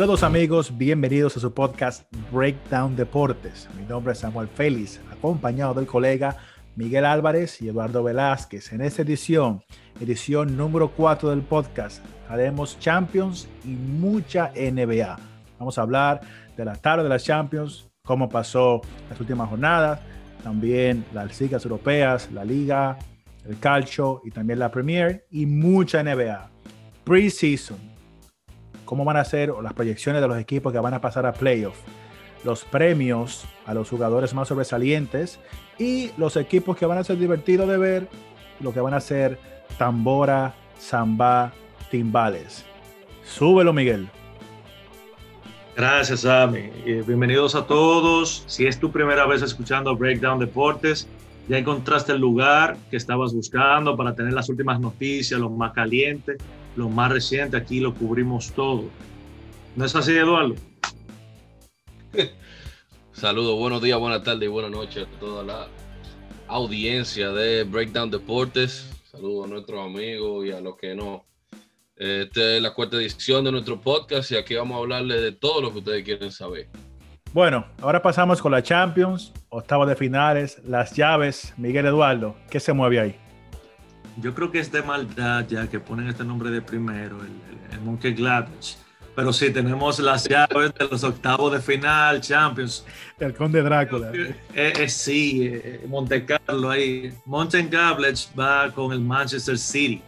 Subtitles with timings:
[0.00, 3.68] Saludos amigos, bienvenidos a su podcast Breakdown Deportes.
[3.76, 6.38] Mi nombre es Samuel Félix, acompañado del colega
[6.74, 8.72] Miguel Álvarez y Eduardo Velázquez.
[8.72, 9.62] En esta edición,
[10.00, 15.18] edición número 4 del podcast, haremos Champions y mucha NBA.
[15.58, 16.22] Vamos a hablar
[16.56, 20.00] de la tarde de las Champions, cómo pasó las últimas jornadas,
[20.42, 22.96] también las ligas europeas, la liga,
[23.46, 26.48] el calcio y también la Premier y mucha NBA.
[27.04, 27.89] Preseason,
[28.90, 31.76] cómo van a ser las proyecciones de los equipos que van a pasar a playoff,
[32.42, 35.38] los premios a los jugadores más sobresalientes
[35.78, 38.08] y los equipos que van a ser divertidos de ver,
[38.58, 39.38] lo que van a ser
[39.78, 41.52] tambora, samba,
[41.92, 42.64] timbales.
[43.22, 44.08] Súbelo, Miguel.
[45.76, 46.72] Gracias, Sammy.
[46.84, 48.42] Bienvenidos a todos.
[48.48, 51.06] Si es tu primera vez escuchando Breakdown Deportes,
[51.48, 56.38] ya encontraste el lugar que estabas buscando para tener las últimas noticias, los más calientes
[56.76, 58.84] lo más reciente, aquí lo cubrimos todo.
[59.76, 60.54] ¿No es así, Eduardo?
[63.12, 65.68] Saludos, buenos días, buenas tardes y buenas noches a toda la
[66.48, 68.90] audiencia de Breakdown Deportes.
[69.10, 71.24] Saludos a nuestros amigos y a los que no.
[71.96, 75.60] Esta es la cuarta edición de nuestro podcast y aquí vamos a hablarles de todo
[75.60, 76.68] lo que ustedes quieren saber.
[77.32, 81.54] Bueno, ahora pasamos con la Champions, octavos de finales, las llaves.
[81.58, 83.29] Miguel Eduardo, ¿qué se mueve ahí?
[84.20, 87.80] Yo creo que es de maldad ya que ponen este nombre de primero, el, el,
[87.80, 88.78] Monkey Gladys.
[89.14, 92.84] Pero sí, tenemos las llaves de los octavos de final, Champions.
[93.18, 94.12] El Conde Drácula.
[94.14, 97.12] Eh, eh, sí, eh, Monte Carlo ahí.
[97.26, 100.02] Mountain Gablets va con el Manchester City.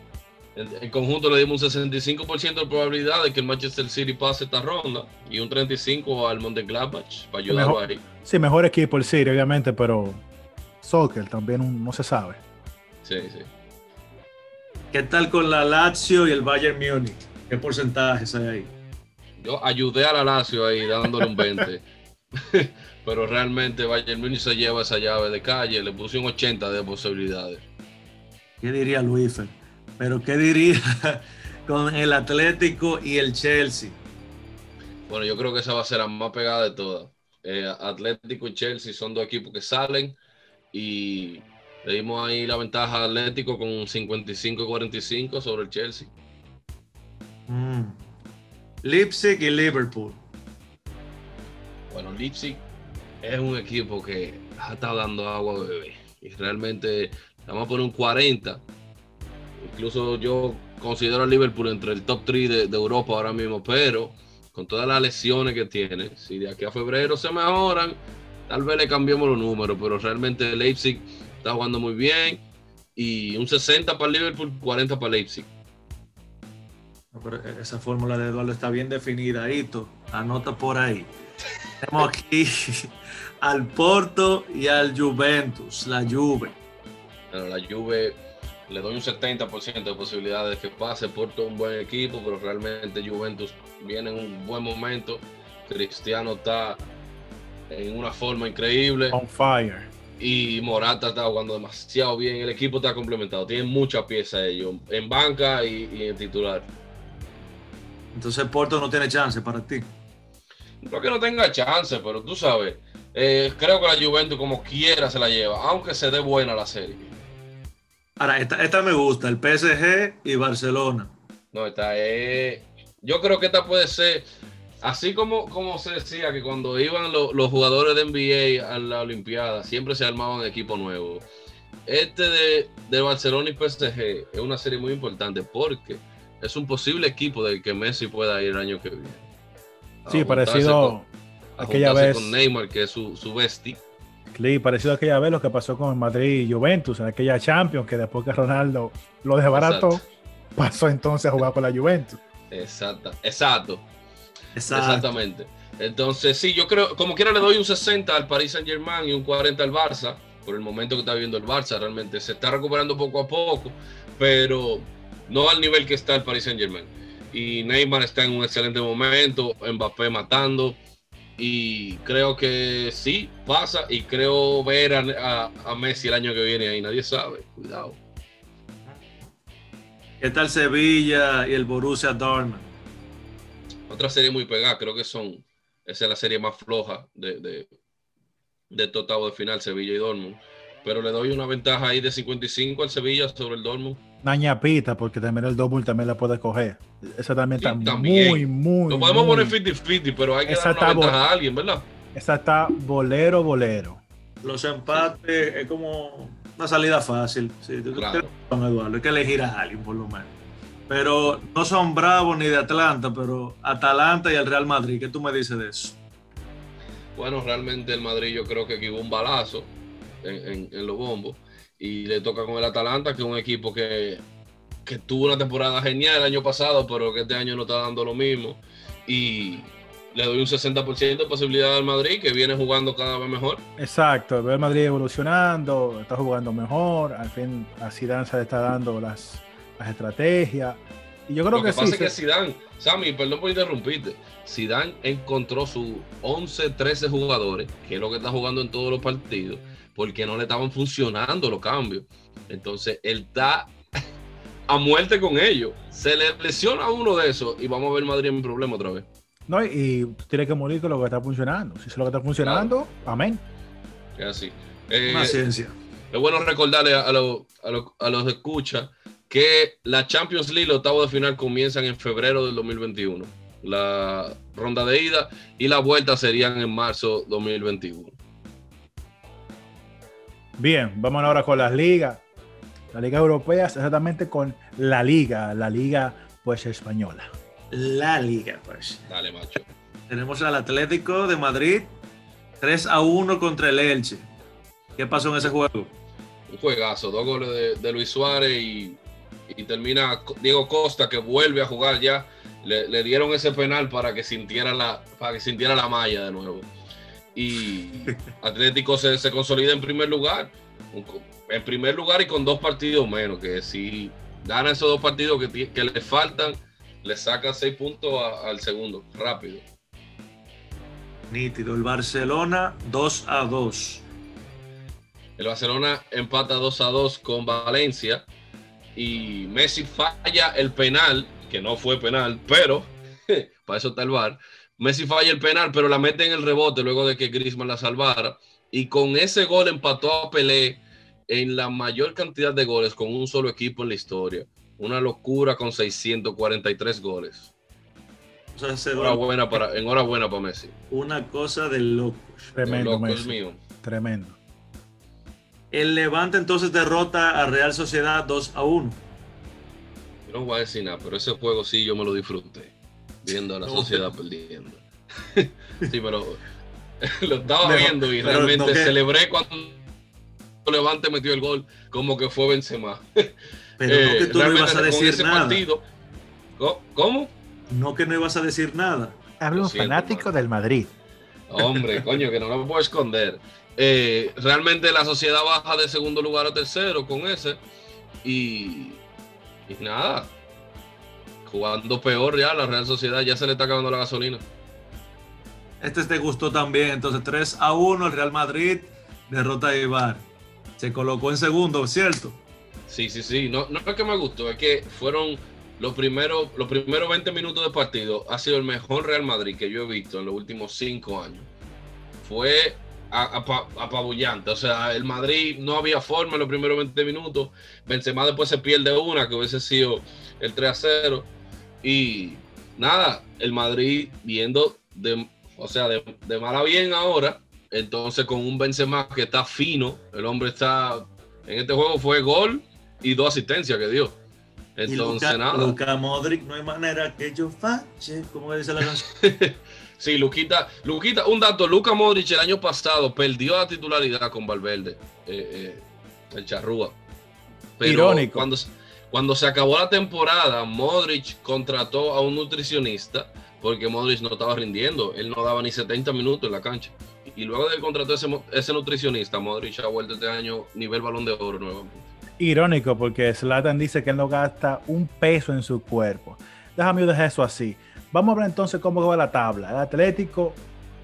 [0.55, 4.61] En, conjunto le dimos un 65% de probabilidad de que el Manchester City pase esta
[4.61, 8.01] ronda y un 35% al Monte Gladbach para ayudarlo mejor, ahí.
[8.23, 10.15] Sí, mejor equipo el City, obviamente, pero
[10.81, 12.35] soccer también no se sabe.
[13.03, 13.41] Sí, sí.
[14.93, 17.15] ¿Qué tal con la Lazio y el Bayern Múnich?
[17.49, 18.67] ¿Qué porcentajes hay ahí?
[19.43, 21.81] Yo ayudé a la Lazio ahí dándole un 20.
[23.07, 26.83] Pero realmente Bayern Múnich se lleva esa llave de calle, le puse un 80 de
[26.83, 27.59] posibilidades.
[28.61, 29.41] ¿Qué diría Luis?
[29.97, 30.83] Pero ¿qué diría
[31.67, 33.89] con el Atlético y el Chelsea?
[35.09, 37.09] Bueno, yo creo que esa va a ser la más pegada de todas.
[37.43, 40.15] Eh, Atlético y Chelsea son dos equipos que salen
[40.71, 41.41] y
[41.85, 46.09] le dimos ahí la ventaja Atlético con 55-45 sobre el Chelsea.
[47.49, 47.83] Mm.
[48.83, 50.13] Leipzig y Liverpool.
[51.93, 52.57] Bueno, Leipzig
[53.21, 55.95] es un equipo que ha estado dando agua bebé.
[56.21, 57.11] Y realmente
[57.47, 58.61] vamos a poner un 40.
[59.73, 64.13] Incluso yo considero a Liverpool entre el top 3 de, de Europa ahora mismo, pero
[64.53, 67.95] con todas las lesiones que tiene, si de aquí a febrero se mejoran,
[68.49, 71.01] tal vez le cambiemos los números, pero realmente Leipzig
[71.43, 72.39] está jugando muy bien.
[72.95, 75.45] Y un 60 para Liverpool, 40 para Leipzig.
[77.61, 79.89] esa fórmula de Eduardo está bien definida, Hito.
[80.13, 81.05] Anota por ahí.
[81.81, 82.47] Tenemos aquí
[83.41, 86.51] al Porto y al Juventus, la Juve.
[87.33, 88.15] Bueno, la Juve
[88.69, 91.09] le doy un 70% de posibilidades de que pase.
[91.09, 93.53] Porto un buen equipo, pero realmente Juventus
[93.85, 95.19] viene en un buen momento.
[95.69, 96.77] Cristiano está
[97.71, 99.11] en una forma increíble.
[99.13, 99.92] On fire
[100.23, 102.37] y Morata está jugando demasiado bien.
[102.37, 103.47] El equipo está complementado.
[103.47, 106.63] Tienen mucha pieza ellos en banca y, y, en titular.
[108.15, 109.81] Entonces Porto no tiene chance para ti.
[110.83, 112.77] No que no tenga chance, pero tú sabes.
[113.15, 116.67] Eh, creo que la Juventus como quiera se la lleva, aunque se dé buena la
[116.67, 116.97] serie.
[118.19, 121.11] Ahora, esta, esta me gusta, el PSG y Barcelona.
[121.53, 122.63] No, esta es...
[123.01, 124.25] Yo creo que esta puede ser
[124.83, 129.03] Así como, como se decía que cuando iban lo, los jugadores de NBA a la
[129.03, 131.21] Olimpiada, siempre se armaban equipo nuevo.
[131.87, 135.97] Este de, de, Barcelona y PSG es una serie muy importante porque
[136.41, 139.09] es un posible equipo del que Messi pueda ir el año que viene.
[140.09, 141.05] Sí, parecido
[141.57, 143.77] a aquella vez con Neymar, que es su, su bestie.
[144.37, 147.87] Sí, parecido a aquella vez lo que pasó con Madrid y Juventus en aquella Champions,
[147.87, 148.91] que después que Ronaldo
[149.23, 150.01] lo desbarató,
[150.57, 152.19] pasó entonces a jugar con la Juventus.
[152.51, 153.79] Exacto, exacto.
[154.55, 154.87] Exacto.
[154.87, 155.47] Exactamente.
[155.79, 159.13] Entonces, sí, yo creo, como quiera le doy un 60 al Paris Saint Germain y
[159.13, 162.51] un 40 al Barça, por el momento que está viendo el Barça, realmente se está
[162.51, 163.73] recuperando poco a poco,
[164.19, 164.81] pero
[165.29, 166.85] no al nivel que está el Paris Saint Germain.
[167.33, 170.75] Y Neymar está en un excelente momento, Mbappé matando,
[171.39, 176.45] y creo que sí, pasa, y creo ver a, a, a Messi el año que
[176.45, 177.95] viene ahí, nadie sabe, cuidado.
[180.21, 182.72] ¿Qué tal Sevilla y el Borussia Dortmund?
[183.93, 185.45] Otra serie muy pegada, creo que son,
[185.85, 187.69] esa es la serie más floja de, de,
[188.71, 190.37] de totado de final, Sevilla y Dortmund.
[190.85, 193.97] Pero le doy una ventaja ahí de 55 al Sevilla sobre el Dortmund.
[194.23, 196.79] Nañapita, porque también el double también la puede coger.
[197.19, 198.91] Esa también está muy, muy.
[198.91, 201.83] Lo podemos poner 50-50, pero hay que dar una ventaja a alguien, ¿verdad?
[202.15, 204.01] Esa está bolero, bolero.
[204.43, 207.51] Los empates es como una salida fácil.
[207.61, 208.29] Sí, claro.
[208.51, 210.42] Eduardo, hay que elegir a alguien por lo menos.
[210.93, 215.23] Pero no son bravos ni de Atlanta, pero Atalanta y el Real Madrid, ¿qué tú
[215.23, 215.95] me dices de eso?
[217.17, 219.65] Bueno, realmente el Madrid yo creo que aquí hubo un balazo
[220.23, 221.35] en, los bombos
[221.79, 224.19] y le toca con el Atalanta, que es un equipo que,
[224.85, 228.05] que tuvo una temporada genial el año pasado, pero que este año no está dando
[228.05, 228.61] lo mismo.
[229.07, 229.61] Y
[230.15, 233.57] le doy un 60% de posibilidad al Madrid, que viene jugando cada vez mejor.
[233.79, 238.59] Exacto, veo el Madrid evolucionando, está jugando mejor, al fin a Zidane se le está
[238.59, 239.43] dando las,
[239.83, 240.77] las estrategias.
[241.29, 244.95] Y yo creo Lo que, que pasa es que Zidane, Sammy, perdón por interrumpirte, Zidane
[245.03, 249.59] encontró sus 11, 13 jugadores, que es lo que está jugando en todos los partidos,
[249.95, 252.05] porque no le estaban funcionando los cambios.
[252.49, 253.67] Entonces, él está
[254.67, 255.73] a muerte con ellos.
[255.91, 258.91] Se le lesiona a uno de esos y vamos a ver Madrid en problema otra
[258.91, 259.05] vez.
[259.47, 261.79] No, y tiene que morir con lo que está funcionando.
[261.81, 263.39] Si es lo que está funcionando, amén.
[264.19, 264.53] Es así.
[264.89, 265.69] Una eh, ciencia.
[266.13, 267.43] Es bueno recordarle a, los,
[267.99, 268.91] a, los, escucha
[269.33, 273.25] que la Champions League, los octavos de final, comienzan en febrero del 2021.
[273.63, 278.11] La ronda de ida y la vuelta serían en marzo 2021.
[280.59, 282.19] Bien, vamos ahora con las ligas.
[282.93, 287.31] La Liga Europea, exactamente con la Liga, la Liga pues española
[287.73, 289.01] la liga, pues.
[289.09, 289.61] Dale, macho.
[290.09, 291.83] Tenemos al Atlético de Madrid
[292.61, 294.19] 3 a 1 contra el Elche.
[294.97, 295.87] ¿Qué pasó en ese juego?
[296.51, 298.97] Un juegazo, dos goles de, Luis Suárez y,
[299.67, 302.27] termina Diego Costa que vuelve a jugar ya.
[302.65, 306.61] Le, dieron ese penal para que sintiera la, para que sintiera la malla de nuevo.
[307.35, 307.91] Y
[308.43, 310.51] Atlético se, se consolida en primer lugar.
[311.49, 313.41] En primer lugar y con dos partidos menos.
[313.41, 314.11] Que si
[314.45, 316.55] gana esos dos partidos que, que le faltan
[317.03, 318.13] le saca seis puntos
[318.45, 319.61] al segundo, rápido.
[321.33, 321.75] Nítido.
[321.75, 324.01] El Barcelona 2 a 2.
[325.39, 328.25] El Barcelona empata 2 a 2 con Valencia
[328.97, 332.85] y Messi falla el penal, que no fue penal, pero
[333.67, 334.39] para eso está el VAR.
[334.79, 337.77] Messi falla el penal, pero la mete en el rebote luego de que Griezmann la
[337.77, 338.39] salvara.
[338.71, 340.81] Y con ese gol empató a Pelé
[341.29, 344.47] en la mayor cantidad de goles con un solo equipo en la historia.
[344.79, 347.55] Una locura con 643 goles.
[348.87, 350.69] enhorabuena, para, enhorabuena para Messi.
[350.91, 352.19] Una cosa de locos.
[352.55, 353.55] Tremendo, mío.
[353.83, 354.42] Tremendo.
[355.73, 358.91] El Levante entonces derrota a Real Sociedad 2 a 1.
[360.29, 362.71] Yo no voy a decir nada, pero ese juego sí yo me lo disfruté.
[363.25, 364.71] Viendo a la sociedad perdiendo.
[365.35, 365.49] sí,
[365.81, 366.37] pero
[367.23, 369.57] lo estaba viendo y realmente celebré cuando
[370.71, 373.01] Levante metió el gol como que fue Benzema.
[373.79, 375.49] Pero no que tú no ibas a decir nada.
[376.95, 377.29] ¿Cómo?
[377.71, 379.13] No que no ibas a decir nada.
[379.41, 380.87] Hablo un fanático del Madrid.
[381.49, 383.41] Hombre, coño, que no lo puedo esconder.
[383.77, 387.57] Eh, realmente la sociedad baja de segundo lugar a tercero con ese.
[388.25, 388.93] Y,
[389.69, 390.27] y nada.
[391.47, 394.39] Jugando peor ya, la Real Sociedad ya se le está acabando la gasolina.
[395.83, 396.91] Este te gustó también.
[396.91, 398.79] Entonces 3 a 1 el Real Madrid
[399.31, 400.17] derrota a Ibar.
[400.77, 402.33] Se colocó en segundo, ¿cierto?
[402.87, 403.49] Sí, sí, sí.
[403.49, 405.37] No, no es que me gustó, es que fueron
[405.81, 408.25] los primeros, los primeros 20 minutos de partido.
[408.31, 411.43] Ha sido el mejor Real Madrid que yo he visto en los últimos cinco años.
[412.29, 412.77] Fue
[413.13, 414.51] apabullante.
[414.51, 417.51] O sea, el Madrid no había forma en los primeros 20 minutos.
[417.87, 420.01] Benzema después se pierde una, que hubiese sido
[420.41, 421.25] el 3 a 0.
[421.83, 422.35] Y
[422.79, 427.41] nada, el Madrid viendo de, o sea, de, de mal a bien ahora.
[427.71, 431.07] Entonces con un Benzema que está fino, el hombre está
[431.47, 432.63] en este juego fue gol
[433.03, 434.13] y dos asistencias que dio.
[434.77, 435.59] Entonces, nada.
[435.59, 439.55] Luca Modric, no hay manera que yo fache, como dice la canción.
[440.03, 444.97] Sí, Luquita, Luquita, un dato, Luca Modric el año pasado perdió la titularidad con Valverde,
[445.29, 445.83] eh, eh,
[446.35, 446.93] el charrúa.
[447.79, 448.35] Pero Irónico.
[448.35, 448.57] Cuando,
[449.13, 455.15] cuando se acabó la temporada, Modric contrató a un nutricionista porque Modric no estaba rindiendo,
[455.15, 456.91] él no daba ni 70 minutos en la cancha.
[457.37, 461.33] Y luego de contratar ese, ese nutricionista, Modric ha vuelto este año nivel balón de
[461.33, 466.37] oro nuevamente irónico porque Slatan dice que él no gasta un peso en su cuerpo.
[466.77, 467.77] Déjame dejar eso así.
[468.11, 469.71] Vamos a ver entonces cómo va la tabla.
[469.71, 470.53] El Atlético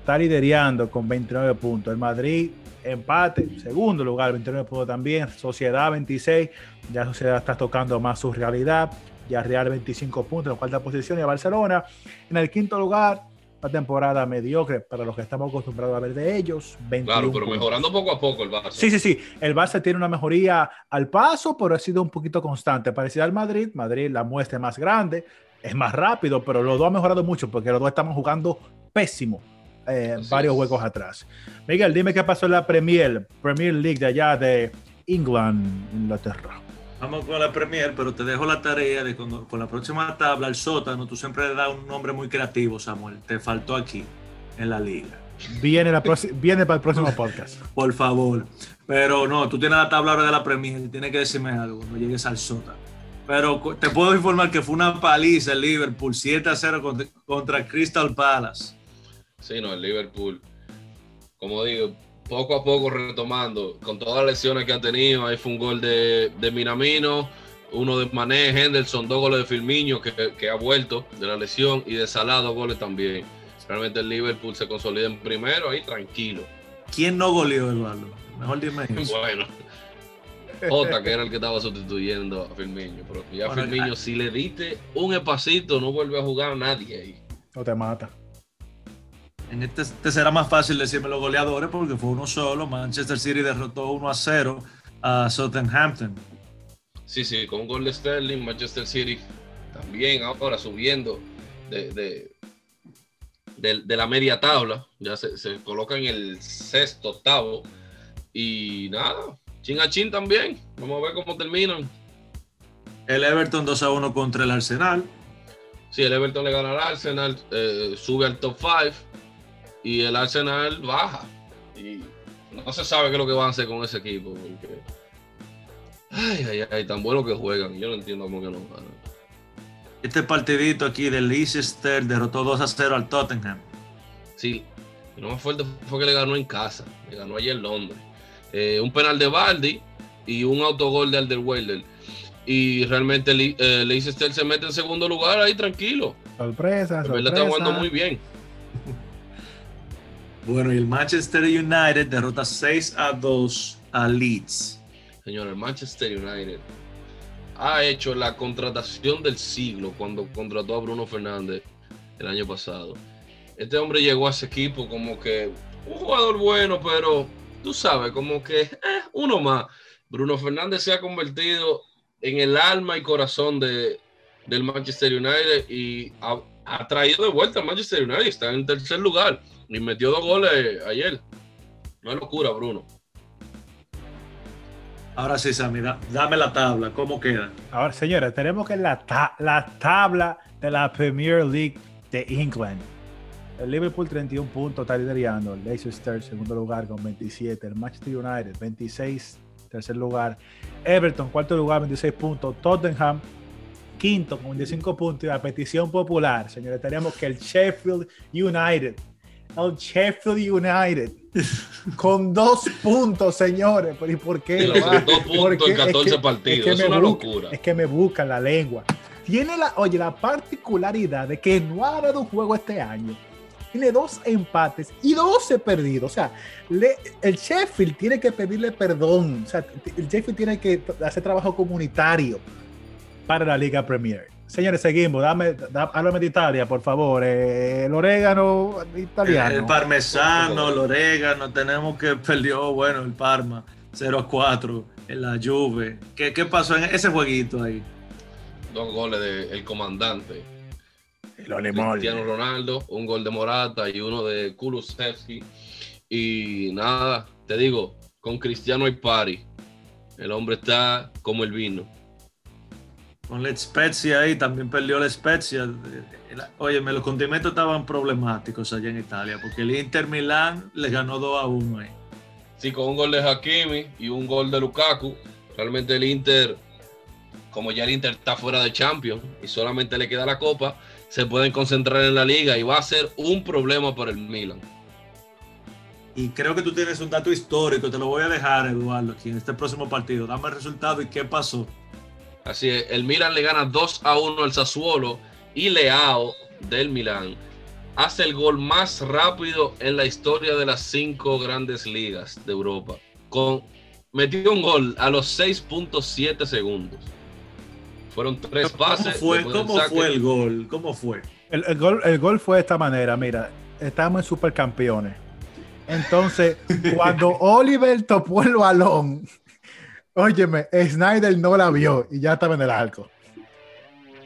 [0.01, 1.93] está liderando con 29 puntos.
[1.93, 2.51] El Madrid
[2.85, 5.29] empate, segundo lugar, 29 puntos también.
[5.31, 6.51] Sociedad 26.
[6.93, 8.91] Ya Sociedad está tocando más su realidad.
[9.29, 11.19] Ya Real 25 puntos en cuarta posición.
[11.19, 11.85] Y Barcelona
[12.31, 13.23] en el quinto lugar
[13.61, 16.79] una temporada mediocre para los que estamos acostumbrados a ver de ellos.
[17.05, 18.71] claro, pero mejorando poco a poco el Barça.
[18.71, 19.19] Sí, sí, sí.
[19.41, 22.93] El Barça tiene una mejoría al paso, pero ha sido un poquito constante.
[22.93, 25.25] Parecido al Madrid, Madrid la muestra más grande,
[25.63, 28.59] es más rápido, pero los dos han mejorado mucho porque los dos estamos jugando
[28.93, 29.41] pésimo
[29.87, 31.27] eh, varios huecos atrás.
[31.67, 34.71] Miguel, dime qué pasó en la Premier, Premier League de allá de
[35.07, 36.61] England, Inglaterra.
[37.01, 40.49] Vamos con la Premier, pero te dejo la tarea de cuando, con la próxima tabla,
[40.49, 43.19] el sótano, tú siempre le das un nombre muy creativo, Samuel.
[43.27, 44.05] Te faltó aquí,
[44.59, 45.17] en la liga.
[45.63, 46.03] Viene, la
[46.35, 47.61] viene para el próximo podcast.
[47.75, 48.47] Por favor.
[48.87, 51.79] Pero no, tú tienes la tabla ahora de la Premier y tienes que decirme algo
[51.79, 52.88] cuando llegues al sótano.
[53.29, 57.69] Pero te puedo informar que fue una paliza el Liverpool, 7 a 0 contra, contra
[57.69, 58.75] Crystal Palace.
[59.39, 60.41] Sí, no, el Liverpool,
[61.37, 61.93] como digo,
[62.27, 65.27] poco a poco retomando, con todas las lesiones que han tenido.
[65.27, 67.29] Ahí fue un gol de, Minamino,
[67.71, 71.97] uno de Mané, Henderson, dos goles de Firmino que, ha vuelto de la lesión y
[71.97, 73.27] de Salah dos goles también.
[73.69, 76.45] Realmente el Liverpool se consolida en primero ahí tranquilo.
[76.97, 78.09] ¿Quién no goleó, Eduardo?
[78.41, 79.45] Mejor dime bueno.
[80.69, 83.05] Jota, que era el que estaba sustituyendo a Firmino.
[83.07, 87.23] Pero ya Firmino, si le diste un espacito, no vuelve a jugar a nadie ahí.
[87.55, 88.11] O te mata.
[89.51, 92.67] En este, este, será más fácil decirme los goleadores porque fue uno solo.
[92.67, 94.63] Manchester City derrotó 1 a 0
[95.03, 96.15] a Southampton.
[97.07, 99.19] Sí, sí, con un gol de Sterling, Manchester City
[99.73, 101.19] también ahora subiendo
[101.71, 102.31] de,
[103.57, 104.87] de, la media tabla.
[104.99, 107.63] Ya se, se, coloca en el sexto, octavo.
[108.33, 109.39] Y nada,
[109.69, 110.59] chin a chin también.
[110.79, 111.87] Vamos a ver cómo terminan.
[113.07, 115.05] El Everton 2 a 1 contra el Arsenal.
[115.91, 118.97] Sí, el Everton le gana al Arsenal, eh, sube al top 5
[119.85, 121.23] y el Arsenal baja.
[121.77, 122.01] Y
[122.51, 124.33] no se sabe qué es lo que van a hacer con ese equipo.
[124.33, 124.81] Porque...
[126.13, 127.79] Ay, ay, ay, tan bueno que juegan.
[127.79, 128.99] Yo no entiendo cómo que no ganan.
[130.03, 133.59] Este partidito aquí del Leicester derrotó 2 a 0 al Tottenham.
[134.37, 134.65] Sí,
[135.19, 136.87] lo más fuerte fue que le ganó en casa.
[137.11, 137.99] Le ganó ayer en Londres.
[138.53, 139.81] Eh, un penal de Baldi
[140.27, 141.85] y un autogol de Alderweireld.
[142.47, 146.15] Y realmente eh, Leicester se mete en segundo lugar ahí tranquilo.
[146.39, 147.29] Sorpresa, sorpresa.
[147.29, 148.19] está jugando muy bien.
[150.47, 154.81] Bueno, y el Manchester United derrota 6 a 2 a Leeds.
[155.23, 156.59] Señor, el Manchester United
[157.59, 161.63] ha hecho la contratación del siglo cuando contrató a Bruno Fernández
[162.19, 162.95] el año pasado.
[163.59, 165.51] Este hombre llegó a ese equipo como que
[165.87, 167.27] un jugador bueno, pero
[167.63, 169.67] tú sabes, como que eh, uno más.
[170.09, 171.83] Bruno Fernández se ha convertido
[172.21, 174.01] en el alma y corazón de,
[174.47, 178.27] del Manchester United y ha, ha traído de vuelta al Manchester United.
[178.27, 181.21] Está en tercer lugar y metió dos goles ayer.
[182.03, 182.87] No es locura, Bruno.
[185.19, 185.81] Ahora sí, Sammy,
[186.13, 187.51] dame la tabla, ¿cómo queda?
[187.73, 189.05] Ahora, señores, tenemos que la,
[189.41, 191.77] la tabla de la Premier League
[192.13, 192.81] de England.
[193.59, 198.57] El Liverpool 31 puntos está liderando, el Leicester segundo lugar con 27, el Manchester United
[198.59, 199.39] 26,
[199.69, 200.39] tercer lugar,
[200.85, 203.21] Everton cuarto lugar 26 puntos, Tottenham
[203.99, 208.95] quinto con 25 puntos y la petición popular, señores, tenemos que el Sheffield United
[209.57, 211.13] el Sheffield United
[211.97, 213.97] con dos puntos, señores.
[214.07, 214.67] ¿Y por qué?
[214.67, 216.81] Dos puntos en 14 partidos.
[216.81, 217.49] Es, una locura.
[217.51, 218.85] Es que me buscan la lengua.
[219.25, 223.17] Tiene la, oye, la particularidad de que no ha dado un juego este año.
[223.73, 226.13] Tiene dos empates y 12 perdidos.
[226.13, 226.33] O sea,
[227.23, 229.43] el Sheffield tiene que pedirle perdón.
[229.45, 229.65] O sea,
[229.97, 232.39] el Sheffield tiene que hacer trabajo comunitario
[233.27, 234.29] para la Liga Premier.
[234.49, 235.21] Señores, seguimos.
[235.21, 237.23] Dame, háblame de Italia, por favor.
[237.23, 239.55] Eh, el orégano italiano.
[239.55, 241.53] El, parmesano, el orégano.
[241.53, 243.63] Tenemos que perdió, bueno, el Parma
[243.95, 245.99] 0-4 en la Juve.
[246.17, 247.83] ¿Qué, ¿Qué, pasó en ese jueguito ahí?
[248.73, 249.21] Dos goles
[249.51, 250.43] del comandante.
[251.49, 255.43] Cristiano Ronaldo, un gol de Morata y uno de Kulusevski.
[256.09, 259.45] Y nada, te digo, con Cristiano hay pari.
[260.17, 261.87] El hombre está como el vino
[263.29, 265.69] con la Spezia ahí, también perdió la Spezia.
[266.57, 271.43] Oye, los condimentos estaban problemáticos allá en Italia, porque el Inter Milán le ganó 2
[271.43, 271.91] a 1 ahí.
[272.57, 275.15] Sí, con un gol de Hakimi y un gol de Lukaku.
[275.57, 276.57] Realmente el Inter,
[277.51, 280.77] como ya el Inter está fuera de Champions y solamente le queda la Copa,
[281.09, 284.61] se pueden concentrar en la liga y va a ser un problema para el Milan.
[286.15, 289.31] Y creo que tú tienes un dato histórico, te lo voy a dejar, Eduardo, aquí
[289.31, 290.27] en este próximo partido.
[290.27, 291.67] Dame el resultado y qué pasó.
[292.45, 295.19] Así es, el Milan le gana 2 a 1 al Sassuolo
[295.55, 296.35] y Leao
[296.69, 297.37] del Milan
[297.99, 302.95] hace el gol más rápido en la historia de las cinco grandes ligas de Europa.
[303.29, 303.65] Con,
[304.13, 307.01] metió un gol a los 6.7 segundos.
[308.19, 309.19] Fueron tres pases.
[309.19, 310.67] ¿Cómo fue, ¿cómo fue el gol?
[310.69, 311.23] ¿Cómo fue?
[311.51, 313.49] El, gol, el gol fue de esta manera, mira,
[313.79, 315.15] estamos en supercampeones.
[315.87, 316.57] Entonces,
[316.97, 319.25] cuando Oliver topó el balón,
[320.15, 323.09] óyeme, Snyder no la vio y ya estaba en el arco.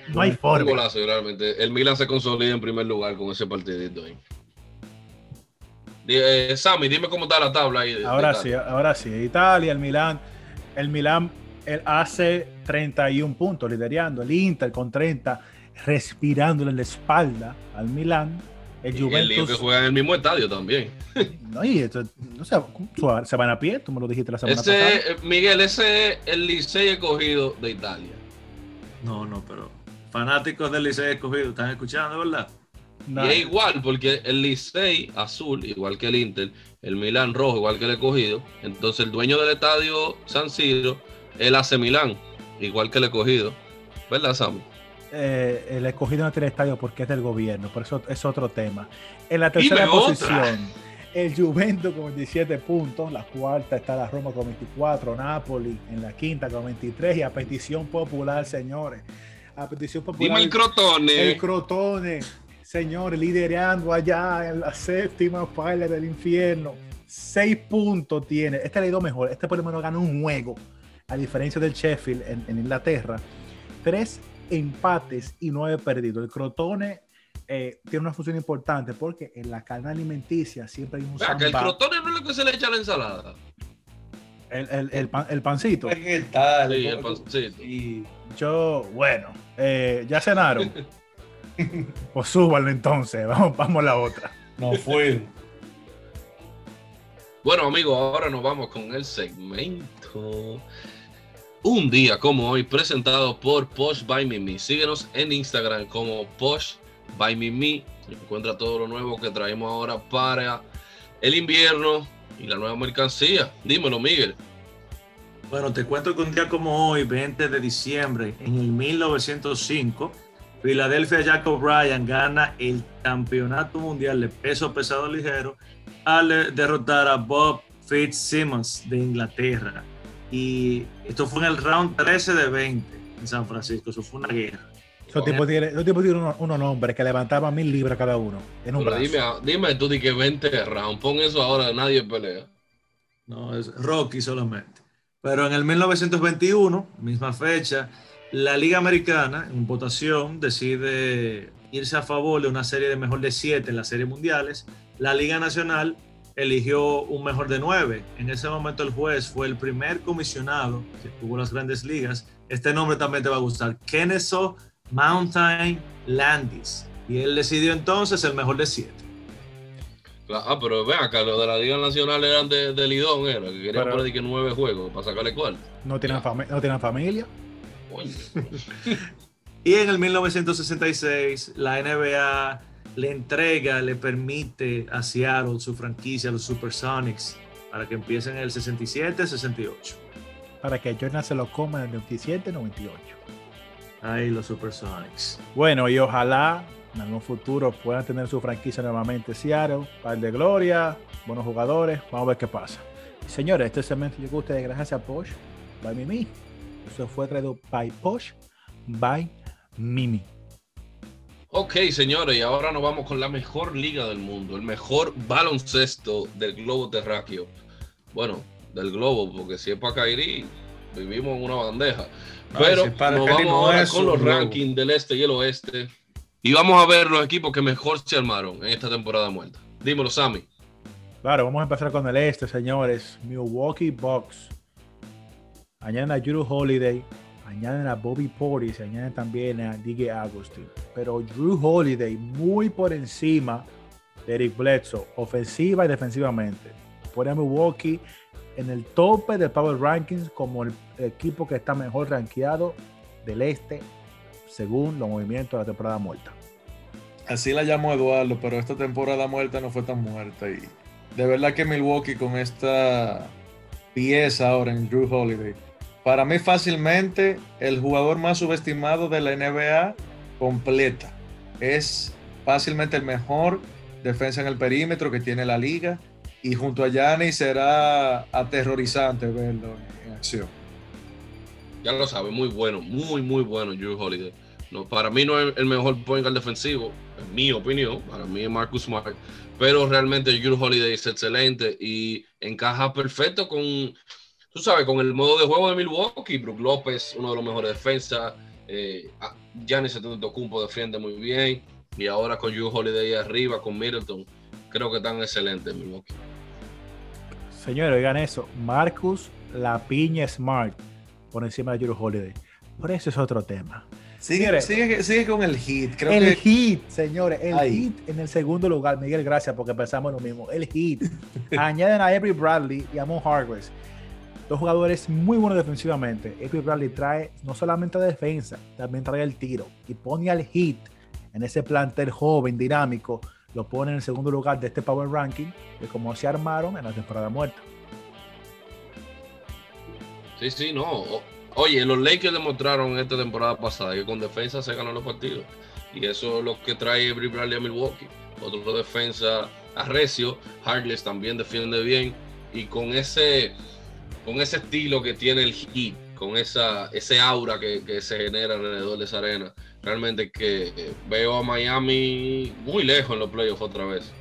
[0.09, 0.71] No hay forma.
[0.71, 1.63] golazo, realmente.
[1.63, 4.17] El Milan se consolida en primer lugar con ese partidito ahí.
[6.09, 8.03] Eh, Sammy, dime cómo está la tabla ahí.
[8.05, 9.11] ahora sí, ahora sí.
[9.11, 10.19] Italia, el Milan,
[10.77, 15.41] el Milan él hace 31 puntos liderando, el Inter con 30,
[15.87, 18.41] respirándole en la espalda al Milan.
[18.83, 19.49] El Juventus.
[19.49, 20.91] que juega en el mismo estadio también.
[21.53, 22.03] No, y esto,
[22.39, 22.57] no sé,
[23.25, 25.17] se van a pie, tú me lo dijiste la semana ese, pasada.
[25.23, 28.13] Miguel, ese es el Licey escogido de Italia.
[29.05, 29.71] No, no, pero
[30.11, 32.49] fanáticos del Licey escogido, ¿están escuchando, verdad?
[33.07, 37.79] Y es igual, porque el Licey azul, igual que el Inter, el Milan rojo, igual
[37.79, 38.43] que el escogido.
[38.63, 40.99] Entonces, el dueño del estadio San Siro,
[41.39, 42.17] él hace Milán,
[42.61, 43.53] igual que el escogido.
[44.11, 44.61] ¿Verdad, Sam?
[45.13, 48.89] Eh, el escogido no tiene estadio porque es del gobierno, por eso es otro tema.
[49.29, 50.59] En la tercera posición,
[51.15, 56.13] el Juventus con 27 puntos, la cuarta está la Roma con 24, Napoli en la
[56.13, 59.03] quinta con 23 y a petición popular, señores.
[59.55, 60.31] A petición popular.
[60.31, 61.31] Dime el Crotone.
[61.31, 62.21] El Crotone
[62.73, 66.75] señores, liderando allá en la séptima falla del infierno.
[67.07, 68.61] Seis puntos tiene.
[68.65, 69.31] Este le ha ido mejor.
[69.31, 70.55] Este por lo menos ganó un juego,
[71.13, 73.21] a diferencia del Sheffield en, Inglaterra.
[73.85, 76.25] Tres empates y nueve perdidos.
[76.25, 77.03] El Crotone
[77.47, 81.19] eh, tiene una función importante porque en la cadena alimenticia siempre hay un.
[81.39, 83.35] que el Crotone no es lo que se le echa a la ensalada.
[84.49, 85.89] El, el, el, pancito.
[85.89, 86.73] ¿Qué tal?
[86.73, 87.63] Sí, el pancito.
[87.63, 88.07] Y
[88.39, 89.29] yo, bueno,
[89.59, 90.73] eh, ya cenaron.
[92.15, 94.31] pues súbalo entonces, vamos, vamos a la otra.
[94.57, 95.23] No fue.
[97.45, 100.61] Bueno, amigos, ahora nos vamos con el segmento.
[101.65, 104.59] Un día como hoy, presentado por Posh by Mimi.
[104.59, 106.75] Síguenos en Instagram como Posh
[107.17, 107.85] by Mimi.
[108.11, 110.61] Encuentra todo lo nuevo que traemos ahora para
[111.21, 112.05] el invierno
[112.37, 113.53] y la nueva mercancía.
[113.63, 114.35] Dímelo, Miguel.
[115.51, 120.11] Bueno, te cuento que un día como hoy, 20 de diciembre, en el 1905,
[120.65, 125.57] Philadelphia Jack O'Brien gana el campeonato mundial de peso pesado ligero
[126.05, 129.85] al derrotar a Bob Fitzsimmons de Inglaterra.
[130.33, 133.91] Y esto fue en el round 13 de 20 en San Francisco.
[133.91, 134.73] Eso fue una guerra.
[135.07, 138.39] Esos tipos tienen, unos, nombres que levantaban mil libras cada uno.
[138.65, 141.01] En un dime, dime, tú di que 20 round.
[141.01, 142.47] Pon eso ahora, nadie pelea.
[143.27, 144.81] No, es Rocky solamente.
[145.21, 147.91] Pero en el 1921, misma fecha,
[148.33, 153.33] la Liga Americana, en votación, decide irse a favor de una serie de mejor de
[153.33, 154.65] siete en las series mundiales.
[154.99, 155.99] La Liga Nacional
[156.37, 158.05] eligió un mejor de nueve.
[158.19, 162.29] En ese momento el juez fue el primer comisionado que tuvo las grandes ligas.
[162.49, 163.79] Este nombre también te va a gustar.
[163.87, 164.57] Kennesaw
[164.91, 166.87] Mountain Landis.
[167.09, 169.03] Y él decidió entonces el mejor de siete.
[170.31, 173.91] Ah, pero vean acá, los de la Liga Nacional eran de, Lidón, era, que querían
[173.91, 175.57] poner que nueve juegos para sacarle cuál.
[175.85, 177.27] No tienen, no tienen familia.
[179.65, 182.63] y en el 1966 la NBA
[182.97, 187.37] le entrega, le permite a Seattle su franquicia, los Supersonics,
[187.71, 189.95] para que empiecen en el 67-68.
[190.61, 192.91] Para que Jordan se lo coma en el 97-98.
[194.03, 195.41] Ahí los Supersonics.
[195.55, 200.97] Bueno, y ojalá en algún futuro puedan tener su franquicia nuevamente Seattle, par de gloria,
[201.27, 202.81] buenos jugadores, vamos a ver qué pasa.
[203.27, 205.33] Señores, este segmento llegó a ustedes gracias a Porsche,
[205.83, 206.27] by Mimi.
[206.93, 208.33] Eso fue traído by Posh,
[208.87, 209.31] by
[209.77, 210.23] Mimi.
[211.55, 216.27] Ok, señores, y ahora nos vamos con la mejor liga del mundo, el mejor baloncesto
[216.37, 217.47] del globo terráqueo.
[218.15, 220.47] Bueno, del globo, porque si es para Kairi,
[220.97, 222.07] vivimos en una bandeja.
[222.59, 225.89] Pero nos vamos ahora con los rankings del este y el oeste.
[226.41, 229.59] Y vamos a ver los equipos que mejor se armaron en esta temporada muerta.
[229.85, 230.49] Dímelo, Sammy.
[231.21, 233.19] Claro, vamos a empezar con el este, señores.
[233.25, 234.49] Milwaukee Bucks
[235.81, 237.05] añaden a Drew Holiday,
[237.53, 240.67] añaden a Bobby Portis, añaden también a DJ Agustin.
[240.95, 243.65] Pero Drew Holiday muy por encima
[244.27, 246.71] de Eric Bledsoe, ofensiva y defensivamente.
[247.15, 248.01] Pone a Milwaukee
[248.57, 252.75] en el tope del Power Rankings como el equipo que está mejor rankeado
[253.27, 253.81] del este
[254.49, 256.33] según los movimientos de la temporada muerta.
[257.29, 260.49] Así la llamó Eduardo, pero esta temporada muerta no fue tan muerta.
[260.51, 260.61] Y
[261.17, 263.27] de verdad que Milwaukee con esta
[263.95, 265.55] pieza ahora en Drew Holiday
[266.05, 269.95] para mí fácilmente el jugador más subestimado de la NBA
[270.39, 271.13] completa.
[271.61, 272.13] Es
[272.45, 273.61] fácilmente el mejor
[274.03, 276.01] defensa en el perímetro que tiene la liga
[276.43, 280.49] y junto a Gianni será aterrorizante verlo en acción.
[281.85, 284.33] Ya lo sabe, muy bueno, muy, muy bueno Drew Holiday.
[284.71, 288.01] No, para mí no es el mejor point guard defensivo, en mi opinión.
[288.03, 289.15] Para mí es Marcus Smart.
[289.59, 293.95] Pero realmente Jules Holiday es excelente y encaja perfecto con,
[294.53, 296.39] tú sabes, con el modo de juego de Milwaukee.
[296.39, 298.35] Brook López, uno de los mejores defensas.
[298.69, 299.11] Eh,
[299.67, 301.63] Giannis Antetokounmpo defiende muy bien.
[301.97, 304.25] Y ahora con Jules Holiday arriba, con Middleton,
[304.71, 306.15] creo que están excelentes Milwaukee.
[307.65, 308.49] Señores, oigan eso.
[308.65, 310.77] Marcus La Piña Smart
[311.31, 312.33] por encima de Jules Holiday.
[312.81, 313.85] Pero eso es otro tema.
[314.19, 314.61] Sigue,
[315.03, 315.97] sigue, con el hit.
[315.97, 317.41] Creo el hit, señores.
[317.43, 319.01] El hit en el segundo lugar.
[319.01, 320.49] Miguel, gracias porque pensamos lo mismo.
[320.51, 321.03] El hit.
[321.59, 323.73] Añaden a Avery Bradley y a Mon Hargress.
[324.53, 326.37] Dos jugadores muy buenos defensivamente.
[326.37, 329.67] Avery Bradley trae no solamente defensa, también trae el tiro.
[329.89, 330.77] Y pone al hit
[331.33, 333.23] en ese plantel joven, dinámico.
[333.55, 335.47] Lo pone en el segundo lugar de este Power Ranking.
[335.81, 337.57] De cómo se armaron en la temporada muerta.
[340.39, 341.03] Sí, sí, no.
[341.55, 345.47] Oye, los Lakers demostraron esta temporada pasada que con defensa se ganan los partidos.
[345.95, 348.07] Y eso es lo que trae Avery Bradley a Milwaukee.
[348.43, 350.37] Otro defensa arrecio.
[350.63, 352.15] Harkless también defiende bien.
[352.53, 353.55] Y con ese,
[354.25, 358.99] con ese estilo que tiene el Heat, con esa, ese aura que, se genera alrededor
[358.99, 364.13] de esa arena, realmente que veo a Miami muy lejos en los playoffs otra vez.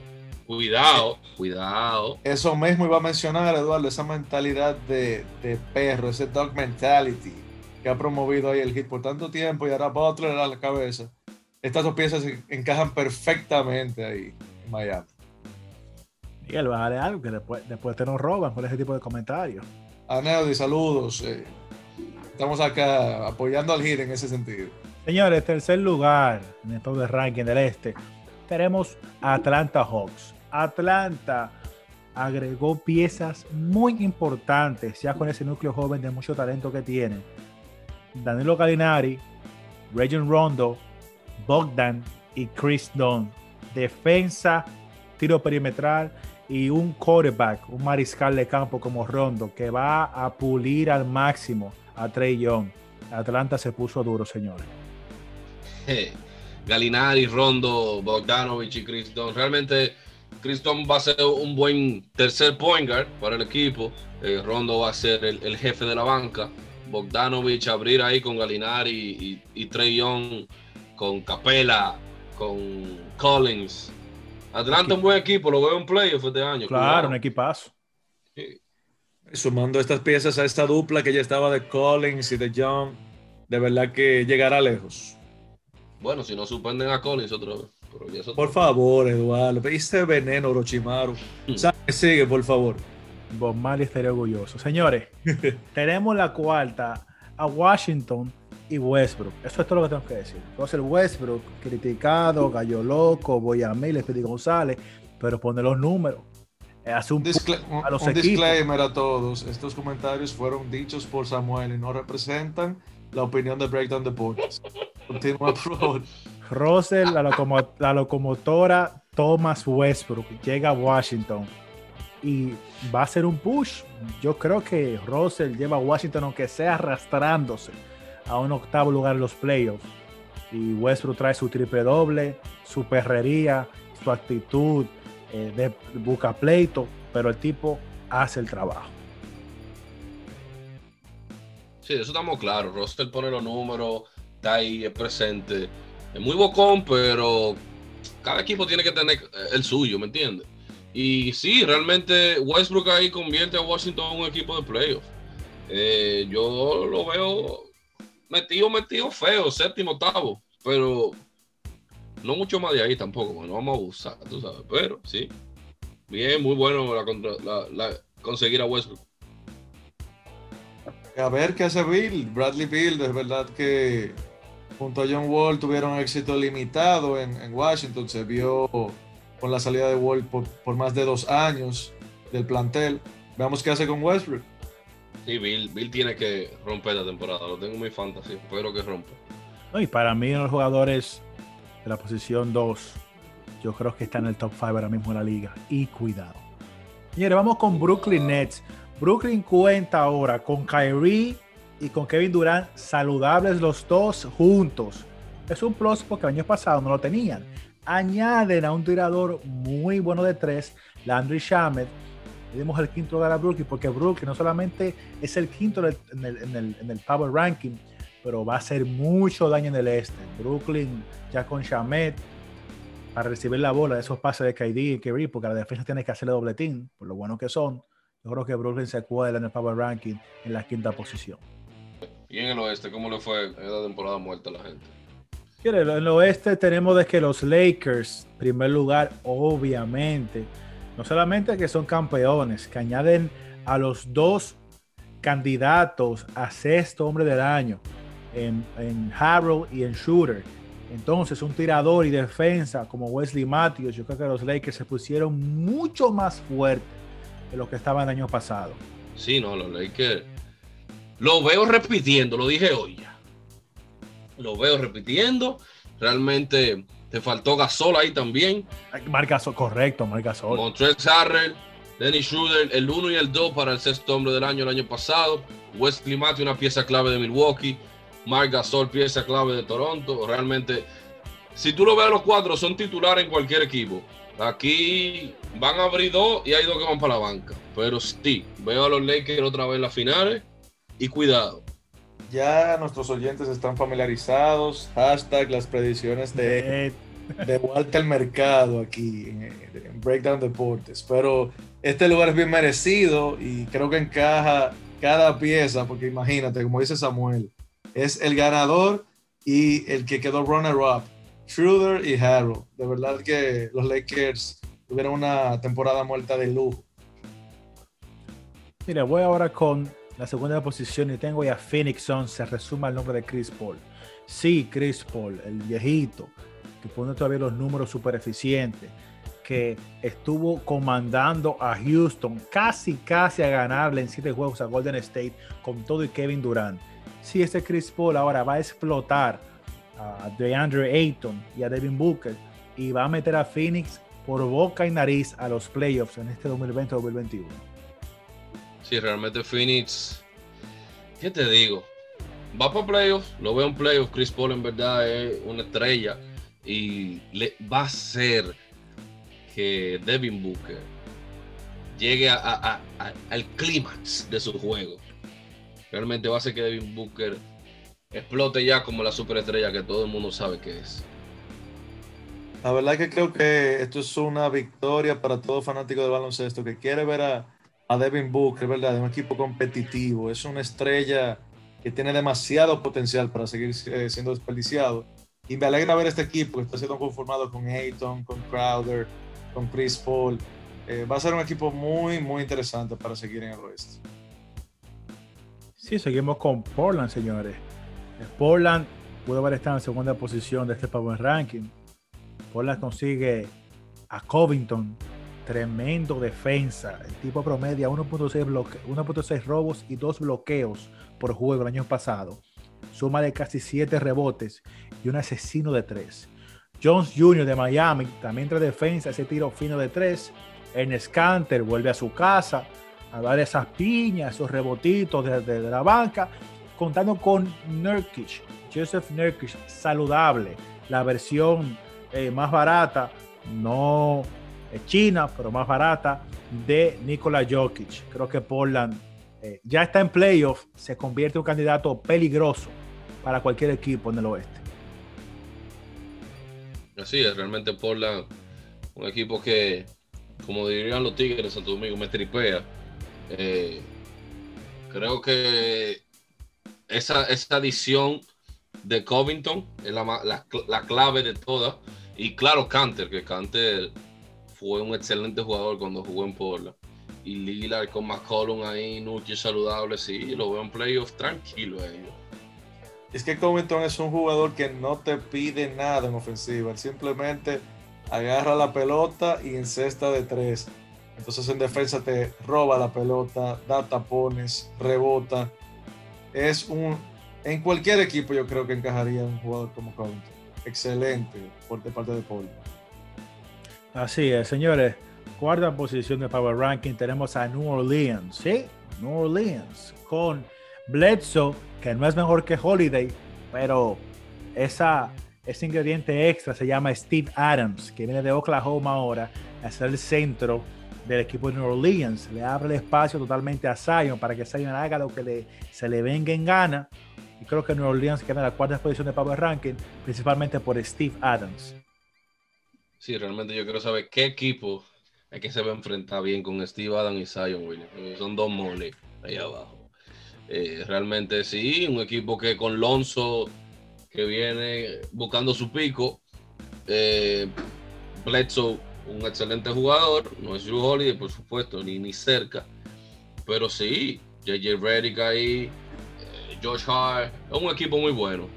[0.48, 2.18] Cuidado, cuidado.
[2.24, 5.24] Eso mismo iba a mencionar, Eduardo, esa mentalidad de,
[5.74, 7.34] perro, ese dog mentality
[7.82, 11.12] que ha promovido ahí el hit por tanto tiempo y ahora Butler a la cabeza.
[11.62, 14.34] Estas dos piezas encajan perfectamente ahí
[14.66, 15.08] en Miami.
[16.42, 19.64] Miguel, bájale algo que después, después te nos roban por ese tipo de comentarios.
[20.12, 21.22] Aneudi, saludos.
[21.22, 21.46] Eh.
[22.34, 24.70] estamos acá apoyando al hit en ese sentido.
[25.06, 27.94] Señores, tercer lugar en el top de ranking del este.
[28.50, 30.36] Tenemos Atlanta Hawks.
[30.52, 31.50] Atlanta
[32.14, 37.22] agregó piezas muy importantes, ya con ese núcleo joven de mucho talento que tiene.
[38.14, 39.18] Danilo Gallinari,
[39.96, 40.78] Region Rondo,
[41.48, 42.04] Bogdan
[42.36, 43.32] y Chris Dunn.
[43.74, 44.66] Defensa,
[45.18, 46.12] tiro perimetral
[46.52, 51.72] y un quarterback, un mariscal de campo como Rondo, que va a pulir al máximo
[51.96, 52.68] a Trey Young.
[53.10, 54.66] Atlanta se puso duro, señores.
[56.68, 59.34] Galinari, Rondo, Bogdanovich y Chris Dunn.
[59.34, 59.94] Realmente
[60.42, 63.94] Chris va a ser un buen tercer point guard para el equipo.
[64.22, 66.50] Eh, Rondo va a ser el, jefe de la banca.
[66.90, 70.48] Bogdanovich abrir ahí con Galinari y, Trey Young,
[70.98, 71.96] con Capela,
[72.38, 73.90] con Collins.
[74.54, 76.68] Atlanta un buen equipo, lo veo en playoff este año.
[76.68, 77.72] Claro, un equipazo.
[79.34, 82.92] Sumando estas piezas a esta dupla que ya estaba de Collins y de Young,
[83.48, 85.16] de verdad que llegará lejos.
[86.02, 87.82] Bueno, si no suspenden a Collins otra vez.
[88.36, 89.62] Por favor, Eduardo.
[89.62, 91.14] Viste veneno, Orochimaru.
[91.48, 91.56] Mm.
[91.90, 92.76] Sigue, por favor.
[93.38, 94.60] Bob Marley estaría orgulloso.
[94.60, 95.08] Señores,
[95.74, 97.06] tenemos la cuarta
[97.38, 98.32] a Washington
[98.72, 99.34] y Westbrook.
[99.44, 100.42] Eso es todo lo que tengo que decir.
[100.52, 104.78] Entonces, el Westbrook, criticado, gallo loco, voy a mí, Speedy González,
[105.20, 106.22] pero pone los números.
[106.86, 107.24] Hace un,
[107.84, 109.44] a los un disclaimer a todos.
[109.44, 112.82] Estos comentarios fueron dichos por Samuel y no representan
[113.12, 114.62] la opinión de Breakdown Deportes.
[115.08, 116.02] Continúa, por.
[116.50, 117.24] Russell, la,
[117.80, 121.46] la, locomotora Thomas Westbrook llega a Washington
[122.24, 122.54] y
[122.94, 123.84] va a ser un push.
[124.22, 127.72] Yo creo que Russell lleva a Washington, aunque sea arrastrándose
[128.32, 129.84] a un octavo lugar en los playoffs.
[130.52, 133.68] Y Westbrook trae su triple doble, su perrería,
[134.04, 134.86] su actitud
[135.32, 138.90] eh, de busca pleito, pero el tipo hace el trabajo.
[141.82, 142.74] Sí, eso estamos claros.
[142.74, 144.04] Russell pone los números,
[144.36, 145.70] está ahí, es presente
[146.14, 147.56] es muy bocón, pero
[148.22, 149.20] cada equipo tiene que tener
[149.54, 150.48] el suyo, ¿me entiendes?
[150.94, 155.04] Y sí, realmente Westbrook ahí convierte a Washington en un equipo de playoff.
[155.70, 157.71] Eh, yo lo veo
[158.32, 161.12] metido, metido feo, séptimo, octavo, pero
[162.24, 165.30] no mucho más de ahí tampoco, no vamos a abusar, tú sabes, pero sí,
[166.08, 169.00] bien, muy bueno la, conseguir a Westbrook.
[171.18, 174.14] A ver qué hace Bill, Bradley Bill, es verdad que
[174.80, 178.10] junto a John Wall tuvieron éxito limitado en, Washington.
[178.10, 178.68] Se vio
[179.40, 181.94] con la salida de Wall por, más de dos años
[182.32, 183.00] del plantel.
[183.38, 184.42] Veamos qué hace con Westbrook.
[185.26, 187.48] Sí, Bill, Bill tiene que romper la temporada.
[187.48, 188.34] Lo tengo muy fantasy.
[188.34, 189.12] Espero que rompa.
[189.80, 191.22] y para mí, los jugadores
[191.84, 192.94] de la posición 2,
[193.64, 195.54] yo creo que está en el top 5 ahora mismo en la liga.
[195.70, 196.34] Y cuidado.
[197.14, 198.64] Señores, vamos con Brooklyn Nets.
[199.00, 201.36] Brooklyn cuenta ahora con Kyrie
[201.80, 205.06] y con Kevin Durant saludables los dos juntos.
[205.50, 207.44] Es un plus porque el año pasado no lo tenían.
[207.84, 211.88] Añaden a un tirador muy bueno de tres, Landry Shamet.
[212.54, 216.26] Le dimos el quinto lugar a Brooklyn porque Brooklyn no solamente es el quinto en
[216.26, 217.78] el, Power Ranking,
[218.24, 220.14] pero va a hacer mucho daño en el este.
[220.40, 222.16] Brooklyn ya con Shamet
[223.14, 226.04] para recibir la bola de esos pases de KD y Kerry, porque la defensa tiene
[226.04, 227.84] que hacerle doble team, por lo bueno que son.
[228.24, 231.40] Yo creo que Brooklyn se cuela en el Power Ranking en la quinta posición.
[232.30, 234.86] ¿Y en el oeste cómo le fue en esta temporada muerta a la gente?
[235.64, 240.46] En el oeste tenemos de que los Lakers, primer lugar, obviamente,
[240.98, 243.30] no solamente que son campeones, que añaden
[243.66, 244.56] a los dos
[245.22, 247.80] candidatos a sexto hombre del año
[248.34, 250.44] en, en Harold y en Shooter.
[250.92, 255.40] Entonces, un tirador y defensa como Wesley Matthews, yo creo que los Lakers se pusieron
[255.64, 256.88] mucho más fuertes
[257.50, 258.74] de lo que estaban el año pasado.
[259.16, 260.24] Sí, no, los Lakers.
[261.20, 263.16] Lo veo repitiendo, lo dije hoy ya.
[264.38, 265.60] Lo veo repitiendo.
[266.00, 268.66] Realmente te faltó Gasol ahí también.
[269.08, 270.58] Marca correcto, Marca Gasol.
[270.58, 271.56] Montrezl Harrell,
[272.00, 274.88] Dennis Schroeder, el 1 y el 2 para el sexto hombre del año el año
[274.88, 275.44] pasado.
[275.78, 277.78] Wesley Matthews, una pieza clave de Milwaukee.
[278.26, 280.26] Marc Gasol, pieza clave de Toronto.
[280.26, 280.86] Realmente,
[281.54, 284.02] si tú lo ves a los cuatro, son titulares en cualquier equipo.
[284.40, 287.56] Aquí van a abrir dos y hay dos que van para la banca.
[287.76, 290.44] Pero sí, veo a los Lakers otra vez en las finales
[290.98, 291.62] y cuidado.
[292.32, 294.90] Ya nuestros oyentes están familiarizados.
[294.96, 296.94] Hashtag las predicciones de,
[297.46, 301.04] de Walter Mercado aquí en, Breakdown Deportes.
[301.04, 306.80] Pero este lugar es bien merecido y creo que encaja cada pieza, porque imagínate, como
[306.80, 307.52] dice Samuel,
[307.94, 309.06] es el ganador
[309.44, 311.04] y el que quedó runner-up,
[311.50, 312.62] Schroeder y Harrell.
[312.78, 316.82] De verdad que los Lakers tuvieron una temporada muerta de lujo.
[318.88, 319.90] Mira, voy ahora con
[320.22, 323.76] la segunda posición y tengo ya Phoenix se resuma el nombre de Chris Paul.
[324.28, 326.30] Sí, Chris Paul, el viejito,
[326.80, 328.88] que pone todavía los números súper eficientes,
[329.44, 335.34] que estuvo comandando a Houston casi, casi a ganarle en siete juegos a Golden State
[335.64, 336.80] con todo y Kevin Durant
[337.24, 339.40] si este Chris Paul ahora va a explotar
[339.98, 342.36] a DeAndre Ayton y a Devin Booker
[342.78, 346.48] y va a meter a Phoenix por boca y nariz a los playoffs en este
[346.48, 347.71] 2020-2021.
[348.92, 350.22] Sí, realmente Phoenix,
[351.22, 351.82] ¿qué te digo?
[352.62, 356.18] Va para playoffs, lo veo en playoffs, Chris Paul en verdad es una estrella
[356.66, 357.22] y
[357.72, 358.54] va a ser
[359.56, 360.80] que Devin Booker
[361.98, 364.98] llegue al clímax de su juego
[365.90, 367.38] realmente va a hacer que Devin Booker
[368.12, 371.02] explote ya como la superestrella que todo el mundo sabe que es.
[372.62, 376.78] La verdad que creo que esto es una victoria para todo fanático del baloncesto que
[376.78, 377.61] quiere ver a,
[377.98, 378.94] Devin Booker, ¿verdad?
[378.94, 380.30] De un equipo competitivo.
[380.30, 381.40] Es una estrella
[381.82, 385.06] que tiene demasiado potencial para seguir eh, siendo desperdiciado.
[385.48, 389.08] Y me alegra ver este equipo que está siendo conformado con Ayton, con Crowder,
[389.54, 390.38] con Chris Paul.
[390.88, 394.08] Eh, va a ser un equipo muy, muy interesante para seguir en el oeste.
[395.76, 397.56] Sí, seguimos con Portland, señores.
[398.38, 398.86] Portland
[399.26, 401.64] pudo haber estado en segunda posición de este Power Ranking.
[402.54, 403.48] Portland consigue
[404.10, 404.96] a Covington,
[405.46, 407.00] tremendo defensa.
[407.06, 412.40] El tipo promedia 1.6 robos y 2 bloqueos por juego el año pasado.
[412.92, 414.64] Suma de casi 7 rebotes
[415.04, 416.30] y un asesino de 3.
[416.84, 417.46] Jones Jr.
[417.46, 420.34] de Miami también trae defensa, ese tiro fino de 3.
[420.74, 422.66] Ernest Canter vuelve a su casa
[423.12, 426.30] a dar esas piñas, esos rebotitos desde de la banca,
[426.78, 428.42] contando con Nurkic,
[428.74, 430.56] Joseph Nurkic, saludable,
[430.90, 431.78] la versión
[432.14, 433.12] eh, más barata,
[433.52, 434.24] no
[434.86, 436.24] china, pero más barata,
[436.66, 438.10] de Nikola Jokic.
[438.10, 439.00] Creo que Portland
[439.42, 442.70] eh, ya está en playoff, se convierte en un candidato peligroso
[443.24, 444.60] para cualquier equipo en el oeste.
[446.98, 448.26] Así es, realmente Portland,
[448.96, 449.86] un equipo que,
[450.46, 452.64] como dirían los Tigres de Santo Domingo, me tripea
[453.38, 453.82] eh,
[454.92, 456.02] creo que
[456.90, 458.22] esa, esa adición
[458.84, 460.46] de Covington es la,
[460.88, 461.76] clave de todas.
[462.18, 463.92] Y claro, Canter, que Canter
[464.62, 466.76] fue un excelente jugador cuando jugó en Portland.
[467.26, 472.14] Y Lillard con McCollum ahí, Nuki saludable, sí, lo veo en playoff tranquilo ellos.
[473.12, 477.60] Es que Covington es un jugador que no te pide nada en ofensiva, simplemente
[478.12, 480.68] agarra la pelota y encesta de tres.
[481.18, 485.50] Entonces en defensa te roba la pelota, da tapones, rebota.
[486.34, 486.98] Es un.
[487.44, 490.32] En cualquier equipo yo creo que encajaría un jugador como Covington.
[490.66, 492.48] Excelente por parte de Paul.
[493.94, 494.96] Así es, señores.
[495.38, 498.66] Cuarta posición de Power Ranking tenemos a New Orleans, ¿sí?
[499.02, 500.46] New Orleans con
[500.88, 503.10] Bledsoe, que no es mejor que Holiday,
[503.52, 503.98] pero
[504.56, 505.12] esa,
[505.46, 509.30] ese ingrediente extra se llama Steve Adams, que viene de Oklahoma ahora
[509.62, 510.62] a ser el centro
[511.06, 512.30] del equipo de New Orleans.
[512.32, 515.90] Le abre el espacio totalmente a Zion para que Zion haga lo que le, se
[515.90, 516.88] le venga en gana.
[517.42, 519.74] Y creo que New Orleans queda en la cuarta posición de Power Ranking,
[520.06, 521.81] principalmente por Steve Adams.
[523.02, 524.86] Sí, realmente yo quiero saber qué equipo
[525.32, 527.90] es que se va a enfrentar bien con Steve Adams y Zion Williams.
[528.20, 529.90] Son dos moles ahí abajo.
[530.48, 533.50] Eh, realmente sí, un equipo que con Lonzo,
[534.08, 536.22] que viene buscando su pico.
[536.86, 537.48] Eh,
[538.24, 540.32] Bledsoe, un excelente jugador.
[540.40, 542.68] No es Drew Holiday, por supuesto, ni, ni cerca.
[543.48, 547.34] Pero sí, JJ Redick ahí, eh, Josh Hart.
[547.52, 548.48] Es un equipo muy bueno.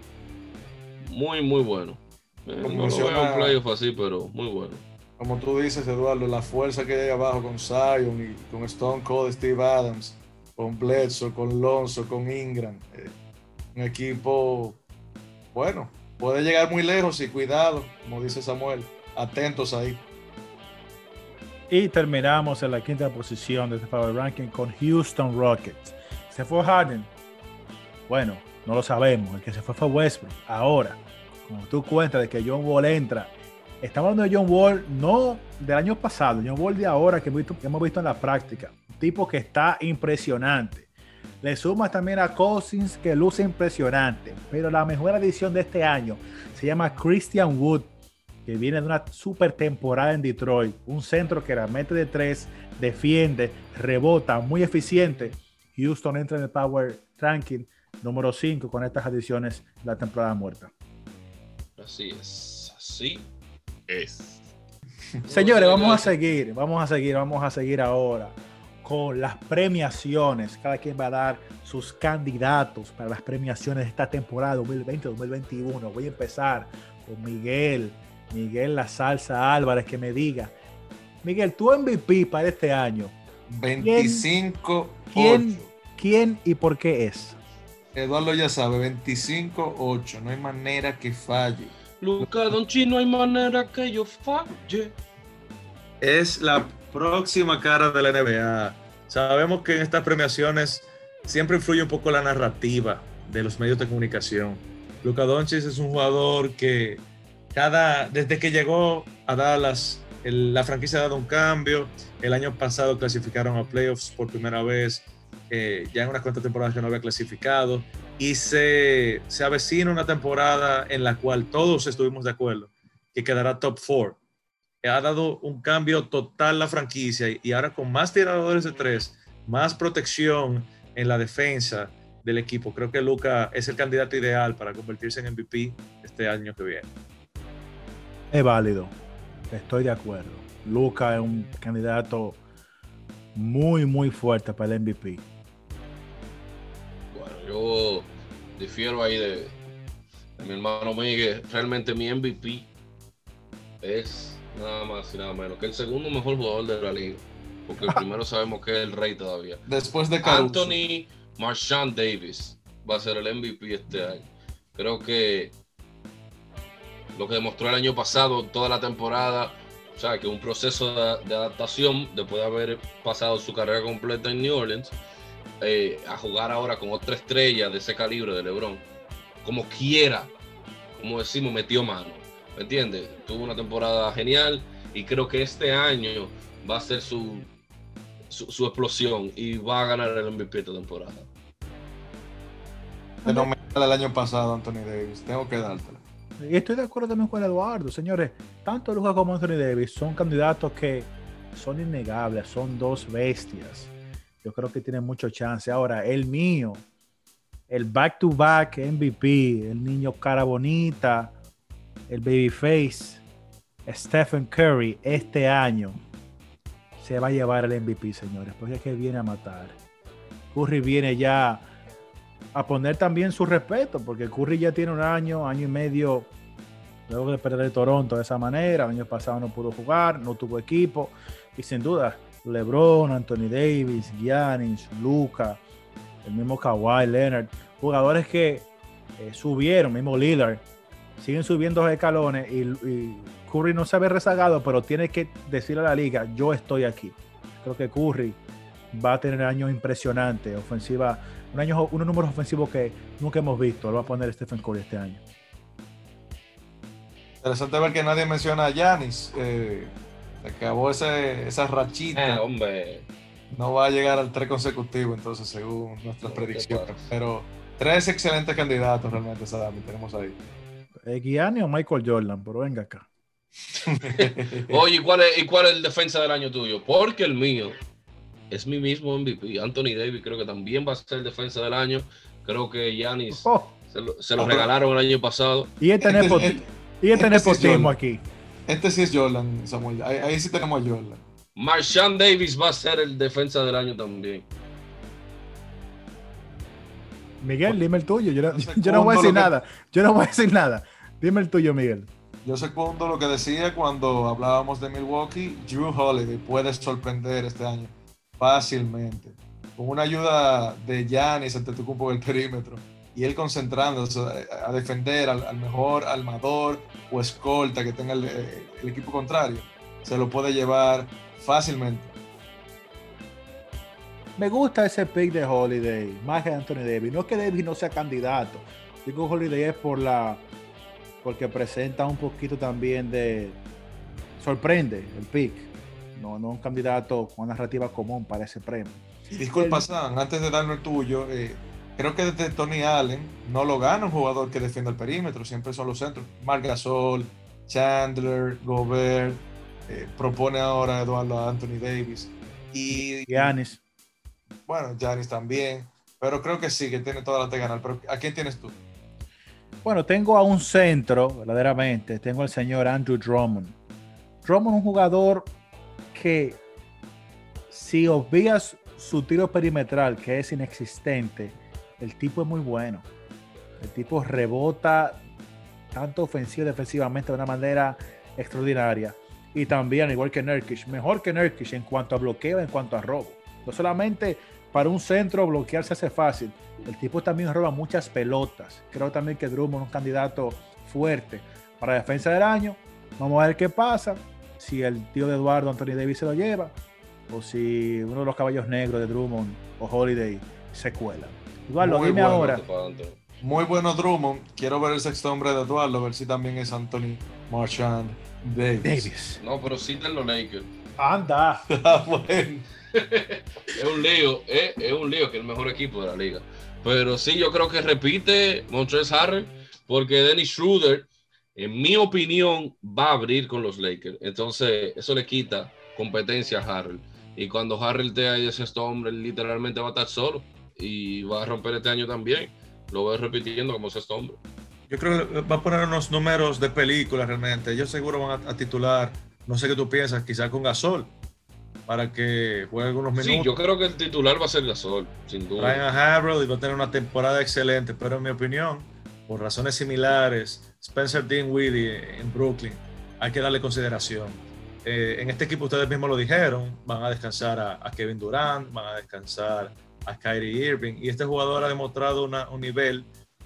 [1.09, 2.04] Muy, muy bueno.
[2.47, 4.75] Eh, no menciona, un playoff así, pero muy bueno.
[5.17, 9.33] Como tú dices, Eduardo, la fuerza que hay abajo con Zion y con Stone Cold,
[9.33, 10.15] Steve Adams,
[10.55, 12.79] con Bledsoe, con Lonzo, con Ingram.
[12.95, 13.09] Eh,
[13.77, 14.75] un equipo,
[15.55, 18.83] bueno, puede llegar muy lejos y cuidado, como dice Samuel,
[19.17, 19.97] atentos ahí.
[21.71, 25.95] Y terminamos en la quinta posición de este Power Ranking con Houston Rockets.
[26.31, 27.05] ¿Se fue Harden?
[28.09, 29.35] Bueno, no lo sabemos.
[29.35, 30.33] El que se fue fue Westbrook.
[30.47, 30.97] Ahora,
[31.49, 33.29] como tú cuentas de que John Wall entra,
[33.83, 37.83] estamos hablando de John Wall no del año pasado, John Wall de ahora que hemos
[37.83, 38.71] visto, en la práctica.
[38.89, 40.89] Un tipo que está impresionante.
[41.43, 44.33] Le sumas también a Cousins que luce impresionante.
[44.51, 46.17] Pero la mejor edición de este año
[46.55, 47.83] se llama Christian Wood,
[48.47, 50.75] que viene de una super temporada en Detroit.
[50.87, 52.49] Un centro que la mete de tres,
[52.81, 55.33] defiende, rebota, muy eficiente.
[55.77, 57.65] Houston entra en el Power Ranking
[58.03, 60.71] número 5 con estas adiciones de la temporada muerta.
[61.85, 63.19] Así es, así
[63.87, 64.41] es.
[65.27, 68.31] Señores, vamos a seguir, vamos a seguir, vamos a seguir ahora
[68.83, 70.59] con las premiaciones.
[70.63, 75.93] Cada quien va a dar sus candidatos para las premiaciones de esta temporada 2020-2021.
[75.93, 76.67] Voy a empezar
[77.07, 77.93] con Miguel,
[78.33, 80.51] Miguel La Salsa Álvarez, que me diga,
[81.23, 83.11] Miguel, tu MVP para este año.
[83.61, 85.59] 25 ¿Quién,
[85.97, 87.37] ¿Quién y por qué es?
[87.95, 90.21] Eduardo ya sabe, 25-8.
[90.23, 91.69] No hay manera que falle.
[92.01, 94.93] Luca Donchi, no hay manera que yo falle.
[96.01, 98.75] Es la próxima cara de la NBA.
[99.07, 100.83] Sabemos que en estas premiaciones
[101.25, 104.57] siempre influye un poco la narrativa de los medios de comunicación.
[105.03, 106.99] Luca Doncic es un jugador que
[107.55, 111.87] cada, desde que llegó a Dallas, la franquicia ha dado un cambio.
[112.23, 115.05] El año pasado clasificaron a playoffs por primera vez
[115.51, 117.83] ya en unas cuantas temporadas que no había clasificado,
[118.19, 122.71] y se, se avecina una temporada en la cual todos estuvimos de acuerdo
[123.15, 124.19] que quedará top 4.
[124.85, 129.75] Ha dado un cambio total la franquicia y ahora con más tiradores de tres, más
[129.75, 131.91] protección en la defensa
[132.23, 136.55] del equipo, creo que Luca es el candidato ideal para convertirse en MVP este año
[136.55, 136.89] que viene.
[138.33, 138.89] Es válido,
[139.53, 140.31] estoy de acuerdo.
[140.67, 142.35] Luca es un candidato
[143.35, 145.19] muy, muy fuerte para el MVP
[147.55, 148.03] yo
[148.59, 149.49] difiero ahí de,
[150.45, 151.43] mi hermano Miguel.
[151.53, 152.65] Realmente mi MVP
[153.81, 157.17] es nada más y nada menos que el segundo mejor jugador de la liga.
[157.67, 159.57] Porque el primero sabemos que es el rey todavía.
[159.67, 161.07] Después de Anthony
[161.39, 164.25] Marchand Davis va a ser el MVP este año.
[164.75, 165.53] Creo que
[167.19, 169.53] lo que demostró el año pasado, toda la temporada,
[169.97, 174.33] o sea, que un proceso de, de adaptación después de haber pasado su carrera completa
[174.33, 174.91] en New Orleans
[175.61, 178.77] eh, a jugar ahora con otra estrella de ese calibre de LeBron,
[179.45, 180.25] como quiera,
[181.01, 182.09] como decimos, metió mano.
[182.57, 183.09] ¿Me entiendes?
[183.27, 184.61] Tuvo una temporada genial
[184.93, 186.29] y creo que este año
[186.69, 187.41] va a ser su,
[188.29, 191.13] su, explosión y va a ganar el MVP de temporada.
[193.25, 195.23] Fenomenal el año pasado, Anthony Davis.
[195.23, 195.99] Tengo que dártela.
[196.49, 198.33] Y estoy de acuerdo también con Eduardo, señores.
[198.65, 201.03] Tanto Lucas como Anthony Davis son candidatos que
[201.57, 203.89] son innegables, son dos bestias
[204.45, 205.71] yo creo que tiene mucho chance.
[205.71, 206.75] Ahora, el mío,
[207.67, 211.33] el back-to-back MVP, el niño cara bonita,
[212.11, 213.19] el babyface,
[213.89, 215.93] Stephen Curry, este año
[217.03, 219.67] se va a llevar el MVP, señores, porque es que viene a matar.
[220.55, 221.61] Curry viene ya
[222.53, 226.25] a poner también su respeto, porque Curry ya tiene un año, año y medio,
[227.09, 228.85] luego de perder Toronto de esa manera.
[228.85, 231.11] El año pasado no pudo jugar, no tuvo equipo,
[231.57, 235.59] y sin duda LeBron, Anthony Davis, Giannis, Luca,
[236.27, 237.47] el mismo Kawhi Leonard,
[237.81, 238.63] jugadores que
[239.19, 240.59] eh, subieron, mismo Lillard,
[241.23, 243.17] siguen subiendo los escalones y,
[243.51, 247.13] Curry no se ve rezagado, pero tiene que decirle a la liga, yo estoy aquí.
[247.63, 248.35] Creo que Curry
[249.05, 251.21] va a tener años impresionantes, ofensiva,
[251.53, 252.91] un año, unos números ofensivos que
[253.21, 255.21] nunca hemos visto, lo va a poner Stephen Curry este año.
[257.37, 259.33] Interesante ver que nadie menciona a Giannis.
[259.37, 259.87] Eh,
[260.45, 262.37] acabó ese, esa rachita.
[262.37, 263.01] Eh, hombre.
[263.59, 266.97] No va a llegar al tres consecutivo, entonces, según nuestras predicciones.
[267.09, 267.43] Pero
[267.79, 270.35] tres excelentes candidatos realmente, Sadami, tenemos ahí.
[271.23, 273.09] Gianni o Michael Jordan, pero venga acá.
[274.71, 276.83] Oye, ¿y cuál, es, ¿y cuál es el defensa del año tuyo?
[276.85, 277.71] Porque el mío
[278.51, 279.61] es mi mismo MVP.
[279.61, 282.01] Anthony Davis creo que también va a ser el defensa del año.
[282.45, 283.71] Creo que Giannis oh.
[284.19, 285.69] se lo, regalaron el año pasado.
[285.81, 286.61] Y este, este,
[287.03, 288.19] y este, nepotismo aquí.
[288.67, 290.03] Este sí es Jordan, Samuel.
[290.03, 291.19] Ahí, sí tenemos a Jordan.
[291.55, 294.43] Marshawn Davis va a ser el defensa del año también.
[297.45, 298.33] Miguel, dime el tuyo.
[298.33, 298.43] Yo
[298.93, 299.65] no, voy a decir nada.
[299.93, 300.83] Yo no voy a decir nada.
[301.21, 302.07] Dime el tuyo, Miguel.
[302.47, 305.59] Yo segundo lo que decía cuando hablábamos de Milwaukee.
[305.69, 307.87] Drew Holiday puede sorprender este año
[308.39, 309.35] fácilmente.
[309.77, 312.77] Con una ayuda de Giannis ante tu cupo del perímetro
[313.17, 314.21] y él concentrándose
[314.67, 318.29] a defender al, mejor armador o escolta que tenga el,
[318.83, 319.59] equipo contrario,
[320.03, 321.07] se lo puede llevar
[321.39, 322.03] fácilmente.
[324.37, 327.13] Me gusta ese pick de Holiday, más que Anthony Davis.
[327.13, 328.59] No es que Davis no sea candidato.
[329.07, 330.37] Digo Holiday es por la
[331.23, 333.51] porque presenta un poquito también de
[334.45, 335.53] sorprende el pick.
[336.21, 338.93] No, no un candidato con narrativa común para ese premio.
[339.31, 341.55] Disculpa, Sam, antes de darme el tuyo, eh,
[341.97, 343.21] creo que desde Tony Allen
[343.51, 346.25] no lo gana un jugador que defienda el perímetro, siempre son los centros.
[346.45, 347.25] Marc Gasol,
[347.67, 349.35] Chandler, Gobert,
[349.89, 352.29] eh, propone ahora Eduardo Anthony Davis.
[352.73, 353.81] Y Giannis.
[354.67, 355.87] Bueno, Giannis también,
[356.19, 357.81] pero creo que sí, que tiene todas las de ganar.
[357.83, 358.71] Pero ¿a quién tienes tú?
[359.83, 362.19] Bueno, tengo a un centro, verdaderamente.
[362.19, 363.69] Tengo al señor Andrew Drummond.
[364.47, 365.45] Drummond es un jugador
[366.21, 366.55] que,
[367.69, 371.53] si obvias su tiro perimetral, que es inexistente,
[372.01, 373.03] el tipo es muy bueno.
[373.83, 375.15] El tipo rebota
[375.93, 377.97] tanto ofensivo y defensivamente de una manera
[378.37, 379.15] extraordinaria.
[379.55, 383.01] Y también, igual que Nurkic, mejor que Nurkic en cuanto a bloqueo, en cuanto a
[383.01, 383.31] robo.
[383.65, 384.37] No solamente
[384.73, 386.51] para un centro bloquear se hace fácil,
[386.87, 388.83] el tipo también roba muchas pelotas.
[388.91, 390.51] Creo también que Drummond es un candidato
[390.93, 391.41] fuerte
[391.79, 392.77] para defensa del año.
[393.19, 394.17] Vamos a ver qué pasa.
[394.59, 396.71] Si el tío de Eduardo, Anthony Davis, se lo lleva.
[397.33, 400.41] O si uno de los caballos negros de Drummond o Holiday
[400.73, 401.27] se cuela.
[401.69, 402.61] Eduardo, dime ahora.
[403.43, 404.41] Muy bueno Drummond.
[404.57, 407.17] Quiero ver el sexto hombre de Eduardo, a ver si también es Anthony
[407.51, 408.11] Marchand
[408.57, 409.41] Davis.
[409.43, 410.65] No, pero sí de los Lakers.
[410.99, 411.63] Anda.
[411.85, 412.61] Ah, bueno.
[412.95, 416.41] es un lío, es, es, un lío que es el mejor equipo de la liga.
[416.83, 419.47] Pero sí, yo creo que repite Montrezl Harrell,
[419.87, 421.07] porque Dennis Schroeder,
[421.57, 424.19] en mi opinión, va a abrir con los Lakers.
[424.21, 427.01] Entonces, eso le quita competencia a Harrell.
[427.37, 430.43] Y cuando Harrell te ahí ese hombre, literalmente va a estar solo
[430.79, 432.51] y va a romper este año también.
[432.93, 434.37] Lo voy repitiendo como sexto hombre.
[434.91, 437.73] Yo creo que va a poner unos números de película realmente.
[437.73, 439.13] Ellos seguro van a, titular,
[439.47, 441.07] no sé qué tú piensas, quizás con Gasol,
[441.87, 443.35] para que juegue algunos minutos.
[443.35, 445.75] Sí, yo creo que el titular va a ser Gasol, sin duda.
[445.75, 448.79] Ryan Harold y va a tener una temporada excelente, pero en mi opinión,
[449.27, 452.75] por razones similares, Spencer Dinwiddie en Brooklyn,
[453.19, 454.29] hay que darle consideración.
[454.85, 458.87] Eh, en este equipo ustedes mismos lo dijeron, van a descansar a Kevin Durant, van
[458.89, 459.73] a descansar
[460.07, 460.95] a Kyrie Irving.
[461.01, 463.05] Y este jugador ha demostrado un nivel.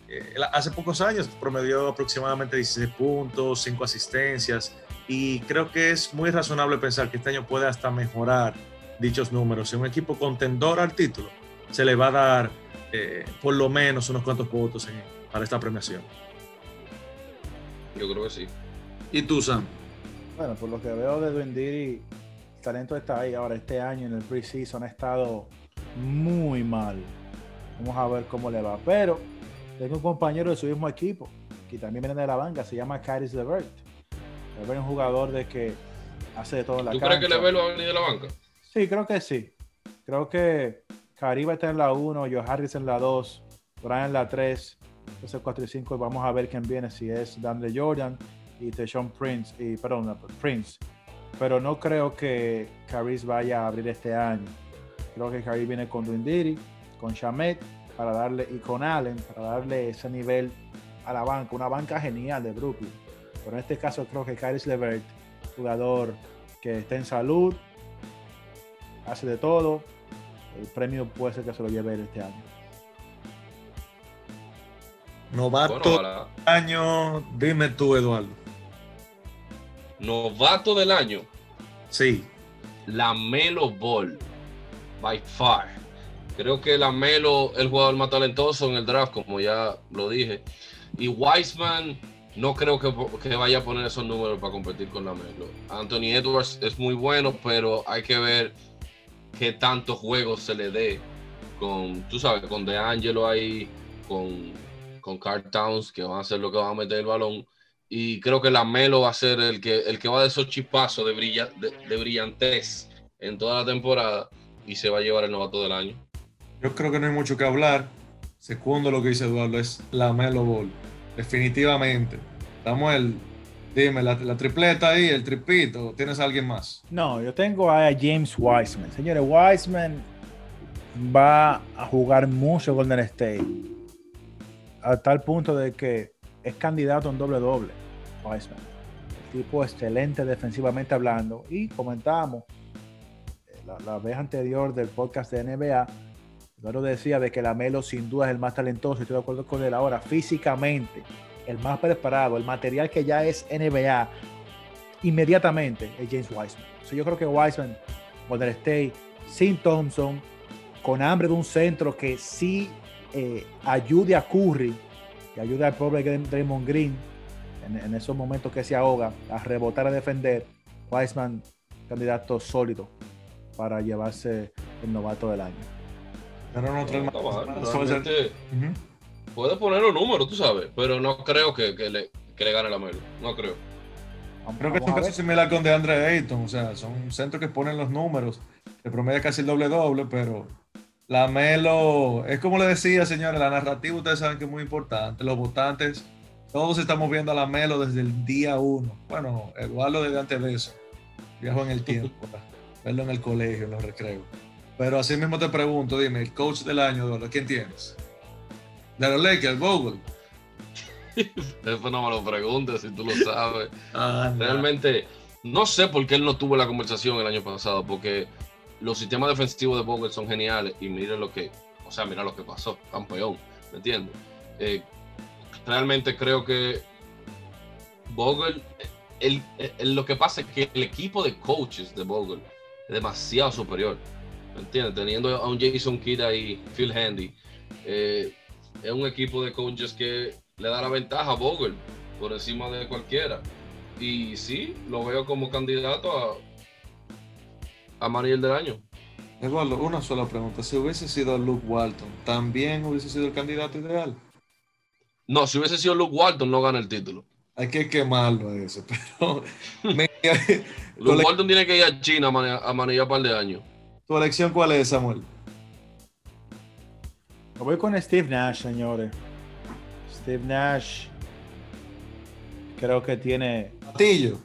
[0.09, 4.75] Eh, hace pocos años promedió aproximadamente 16 puntos, 5 asistencias.
[5.07, 8.55] Y creo que es muy razonable pensar que este año puede hasta mejorar
[8.99, 9.71] dichos números.
[9.71, 11.29] Si un equipo contendor al título,
[11.71, 12.51] se le va a dar
[12.93, 14.89] eh, por lo menos unos cuantos votos
[15.31, 16.03] para esta premiación.
[17.97, 18.47] Yo creo que sí.
[19.13, 19.65] ¿Y tú, Sam?
[20.37, 22.03] Bueno, por lo que veo de Dwendiri,
[22.57, 23.35] el talento está ahí.
[23.35, 25.49] Ahora, este año en el preseason ha estado
[25.97, 27.03] muy mal.
[27.81, 28.79] Vamos a ver cómo le va.
[28.85, 29.19] Pero
[29.79, 31.29] tengo un compañero de su mismo equipo,
[31.69, 33.67] que también viene de la banca, se llama Caris Levert.
[34.61, 35.73] Levert es un jugador de que
[36.37, 38.29] hace de todo en la ¿Tú crees que Levert va a venir de la banca?
[38.63, 39.55] Sí, creo que sí.
[40.05, 43.43] Creo que Cari va a estar en la 1, Joe Harris en la 2,
[43.83, 44.79] Brian en la 3,
[45.15, 48.17] entonces 4 y 5 y vamos a ver quién viene, si es Dante Jordan
[48.61, 50.79] y Teshon Prince, y, perdón, Prince.
[51.39, 54.47] Pero no creo que Caris vaya a abrir este año.
[55.19, 56.57] Creo que Kyrie viene con Dundiri,
[57.01, 57.61] con Shamet,
[57.97, 60.53] para darle, y con Allen, para darle ese nivel
[61.05, 62.93] a la banca, una banca genial de Brooklyn.
[63.45, 65.03] Pero en este caso creo que Kyrie Levert,
[65.57, 66.15] jugador
[66.63, 67.53] que está en salud,
[69.07, 69.83] hace de todo,
[70.57, 72.43] el premio puede ser que se lo lleve este año.
[75.33, 76.07] Novato del
[76.47, 78.29] año, dime tú, Eduardo.
[79.99, 81.23] Novato del año.
[81.91, 82.25] Sí.
[82.87, 84.17] La Melo Ball
[85.01, 85.69] by far.
[86.37, 90.43] Creo que la Melo el jugador más talentoso en el draft, como ya lo dije.
[90.97, 91.99] Y Wiseman
[92.37, 95.49] no creo que, que, vaya a poner esos números para competir con la Melo.
[95.69, 98.55] Anthony Edwards es muy bueno, pero hay que ver
[99.39, 101.01] qué tantos juegos se le dé
[101.59, 103.69] con, tú sabes, con DeAngelo ahí
[104.07, 104.53] con,
[105.01, 107.47] con Carl Towns, que van a ser lo que van a meter el balón.
[107.89, 110.49] Y creo que la Melo va a ser el que, el que va de esos
[110.49, 112.89] chispazos de, brilla, de, brillantez
[113.19, 114.29] en toda la temporada
[114.69, 115.95] y se va a llevar el novato del año.
[116.63, 117.89] Yo creo que no hay mucho que hablar.
[118.39, 120.71] Segundo lo que dice Eduardo es la Melo Ball.
[121.17, 122.19] Definitivamente.
[122.63, 123.15] Samuel,
[123.75, 126.83] dime, la, la, tripleta ahí, el tripito, ¿tienes a alguien más?
[126.91, 128.93] No, yo tengo a James Wiseman.
[128.93, 130.03] Señores, Wiseman
[131.15, 133.47] va a jugar mucho Golden State.
[134.83, 136.13] A tal punto de que
[136.43, 137.73] es candidato a un doble doble.
[138.23, 138.59] Wiseman.
[139.33, 141.45] El tipo excelente defensivamente hablando.
[141.49, 142.45] Y comentábamos
[143.85, 145.87] la, vez anterior del podcast de NBA.
[146.61, 149.03] Eduardo decía de que la Melo sin duda es el más talentoso.
[149.03, 150.01] Estoy de acuerdo con él ahora.
[150.01, 151.03] Físicamente,
[151.47, 154.09] el más preparado, el material que ya es NBA,
[155.03, 156.67] inmediatamente es James Wiseman.
[156.91, 157.77] yo creo que Wiseman,
[158.29, 158.93] Golden State,
[159.29, 160.21] sin Thompson,
[160.83, 162.71] con hambre de un centro que sí
[163.13, 164.75] eh, ayude a Curry,
[165.35, 166.97] que ayude al pobre Draymond Green
[167.67, 170.47] en, esos momentos que se ahoga, a rebotar, a defender.
[170.91, 171.43] Weisman,
[171.87, 172.89] candidato sólido
[173.59, 174.53] para llevarse
[174.85, 175.57] el novato del año.
[176.55, 176.87] Pero no,
[179.35, 182.99] Puede poner los números, tú sabes, pero no creo que, le, gane la Melo.
[183.21, 183.55] No creo.
[184.59, 186.45] Creo que es un caso similar con DeAndre Ayton.
[186.45, 188.41] O sea, son centros que ponen los números.
[188.83, 190.47] que promedia casi el doble-doble, pero
[191.09, 195.25] la Melo, es como le decía, señores, la narrativa ustedes saben que es muy importante.
[195.25, 196.05] Los votantes,
[196.53, 198.97] todos estamos viendo a la Melo desde el día uno.
[199.09, 200.75] Bueno, Eduardo desde antes de eso.
[201.41, 202.15] Viajo en el tiempo,
[202.89, 204.23] verlo en el colegio, en los recreos.
[204.79, 207.95] Pero así mismo te pregunto, dime, el coach del año, ¿quién tienes?
[208.97, 210.01] De los Lakers, Vogel.
[211.17, 213.69] Eso no me lo preguntes si tú lo sabes.
[213.93, 215.07] Ah, Realmente,
[215.43, 218.27] no sé por qué él no tuvo la conversación el año pasado, porque
[218.81, 221.51] los sistemas defensivos de Vogel son geniales y mire lo que,
[221.87, 223.37] o sea, mira lo que pasó, campeón,
[223.71, 224.15] ¿me entiendes?
[224.61, 224.83] Eh,
[225.67, 226.81] realmente creo que
[228.15, 228.63] Vogel,
[229.21, 229.43] el,
[229.95, 232.41] lo que pasa es que el equipo de coaches de Vogel
[232.89, 233.97] es demasiado superior,
[234.55, 234.95] ¿me entiendes?
[234.95, 237.33] Teniendo a un Jason Kidd ahí, Phil Handy,
[237.85, 238.35] eh,
[238.83, 241.75] es un equipo de coaches que le da la ventaja a Vogel
[242.19, 243.43] por encima de cualquiera.
[244.01, 246.37] Y sí, lo veo como candidato a
[248.01, 248.81] a Mariel del año.
[249.41, 250.63] Eduardo, una sola pregunta.
[250.63, 254.15] Si hubiese sido Luke Walton, ¿también hubiese sido el candidato ideal?
[255.27, 257.25] No, si hubiese sido Luke Walton, no gana el título.
[257.55, 258.85] Hay que quemarlo eso,
[259.21, 259.43] pero...
[260.99, 263.63] Luke Walton tiene que ir a China a manejar un par de años.
[264.07, 265.23] ¿Tu elección cuál es, Samuel?
[267.59, 269.11] voy con Steve Nash, señores.
[270.13, 271.07] Steve Nash
[272.79, 273.73] creo que tiene...
[273.85, 274.39] Patillo.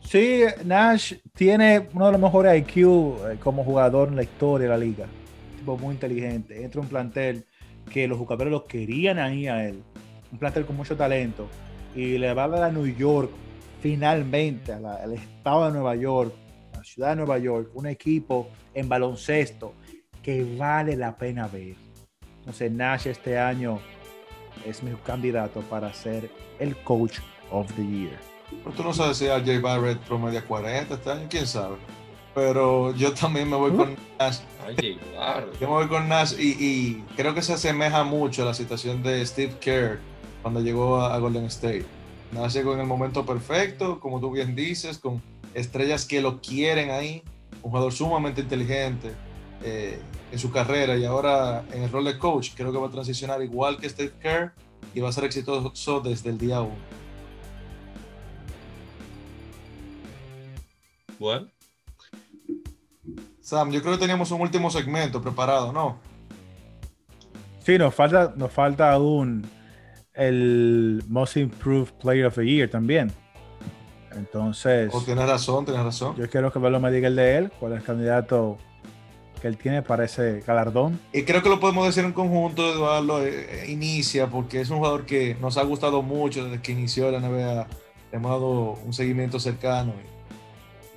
[0.00, 4.70] Sí, Nash tiene uno de los mejores IQ eh, como jugador en la historia de
[4.70, 5.06] la liga.
[5.56, 6.62] tipo muy inteligente.
[6.62, 7.44] Entra un plantel
[7.90, 9.82] que los jugadores lo querían ahí a él.
[10.32, 11.48] Un plantel con mucho talento.
[11.94, 13.30] Y le va a dar a New York,
[13.84, 16.32] finalmente, al estado de Nueva York,
[16.72, 19.74] a la ciudad de Nueva York, un equipo en baloncesto
[20.22, 21.74] que vale la pena ver.
[22.38, 23.78] Entonces, Nash este año
[24.64, 27.18] es mi candidato para ser el coach
[27.50, 28.18] of the year.
[28.64, 31.76] Pero tú no sabes si Jay Barrett promedia 40 este año, quién sabe.
[32.34, 34.38] Pero yo también me voy con Nash.
[35.60, 39.26] Yo me voy con Nash y, creo que se asemeja mucho a la situación de
[39.26, 40.00] Steve Kerr
[40.40, 41.84] cuando llegó a, Golden State.
[42.34, 45.22] Llegó en el momento perfecto, como tú bien dices, con
[45.54, 47.22] estrellas que lo quieren ahí,
[47.62, 49.12] un jugador sumamente inteligente
[49.62, 49.98] eh,
[50.30, 53.40] en su carrera y ahora en el rol de coach creo que va a transicionar
[53.42, 54.52] igual que Steve Kerr
[54.94, 56.74] y va a ser exitoso desde el día 1.
[61.18, 61.48] Bueno.
[63.40, 65.98] Sam, yo creo que teníamos un último segmento preparado, ¿no?
[67.60, 69.46] Sí, nos falta, nos falta aún
[70.14, 73.12] el Most Improved Player of the Year también.
[74.12, 74.90] Entonces.
[74.92, 76.16] Oh, tienes razón, tienes razón.
[76.16, 78.58] Yo quiero que Velo me diga el de él, cuál es el candidato
[79.40, 80.98] que él tiene para ese galardón.
[81.12, 85.04] Y creo que lo podemos decir en conjunto, Eduardo, eh, inicia, porque es un jugador
[85.04, 87.66] que nos ha gustado mucho desde que inició la NBA.
[88.12, 89.92] Hemos dado un seguimiento cercano.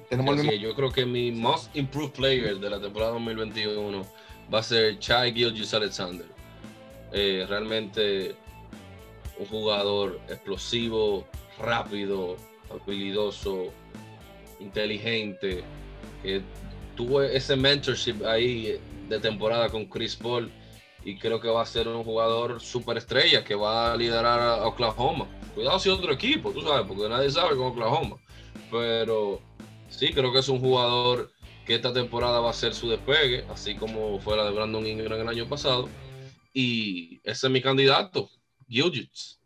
[0.10, 4.06] Yo creo que mi most improved player de la temporada 2021
[4.54, 6.26] va a ser Chai Gilgis Alexander.
[7.12, 8.36] Eh, realmente
[9.40, 11.26] un jugador explosivo,
[11.60, 12.38] rápido,
[12.70, 13.72] habilidoso,
[14.60, 15.64] inteligente,
[16.24, 16.42] que
[16.96, 20.52] tuvo ese mentorship ahí de temporada con Chris Paul
[21.04, 25.28] y creo que va a ser un jugador superestrella que va a liderar a Oklahoma.
[25.56, 28.18] Cuidado si otro equipo, tú sabes, porque nadie sabe con Oklahoma.
[28.70, 29.40] Pero
[29.90, 31.32] sí, creo que es un jugador
[31.66, 35.20] que esta temporada va a ser su despegue, así como fue la de Brandon Ingram
[35.22, 35.88] el año pasado.
[36.54, 38.30] y ese es mi candidato,
[38.68, 39.40] Gilgits.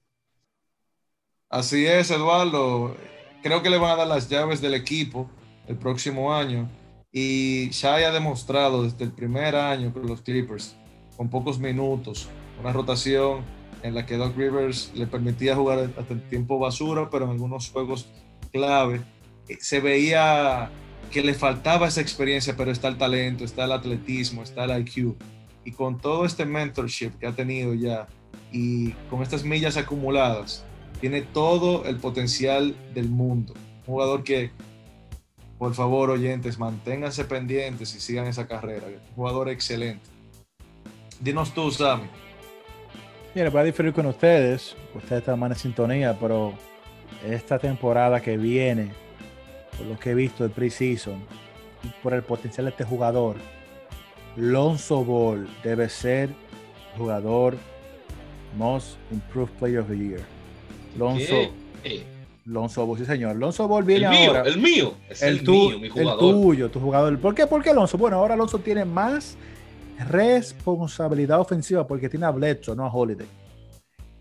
[1.50, 2.96] Así es, Eduardo.
[3.44, 5.30] Creo que le van a dar las llaves del equipo
[5.68, 6.70] el próximo año.
[7.12, 10.78] Y Shai ha demostrado desde el primer año con los Clippers,
[11.18, 13.44] con pocos minutos, una rotación
[13.84, 17.70] en la que Doc Rivers le permitía jugar hasta el tiempo basura, pero en algunos
[17.70, 18.08] juegos
[18.52, 19.02] clave
[19.48, 20.72] eh, se veía
[21.12, 25.16] que le faltaba esa experiencia, pero está el talento, está el atletismo, está el IQ.
[25.66, 28.08] Y con todo este mentorship que ha tenido ya
[28.52, 30.66] y con estas millas acumuladas,
[31.00, 33.54] tiene todo el potencial del mundo.
[33.88, 34.52] Un jugador que,
[35.58, 38.88] por favor, oyentes, manténganse pendientes y sigan esa carrera.
[38.88, 40.06] Un jugador excelente.
[41.20, 42.08] Dinos tú, Sammy.
[43.34, 44.76] Mira, voy a diferir con ustedes.
[44.94, 46.54] Ustedes están en sintonía, pero
[47.26, 48.92] esta temporada que viene,
[49.78, 51.24] por lo que he visto del preseason
[51.84, 53.38] y por el potencial de este jugador,
[54.36, 56.30] Lonzo Ball debe ser
[56.98, 57.58] jugador
[58.58, 60.22] Most Improved Player of the Year.
[60.98, 61.52] Lonzo.
[62.46, 63.36] Lonzo Ball, sí señor.
[63.36, 64.44] Lonzo Ball viene el mío, ahora.
[64.44, 66.14] El mío, es el, mío, mi jugador.
[66.14, 67.20] El tuyo, tu jugador.
[67.20, 67.48] ¿Por qué?
[67.48, 67.98] ¿Por qué Lonzo?
[67.98, 69.38] Bueno, ahora Lonzo tiene más
[70.10, 73.28] responsabilidad ofensiva porque tiene a Bledsoe, no a Holiday.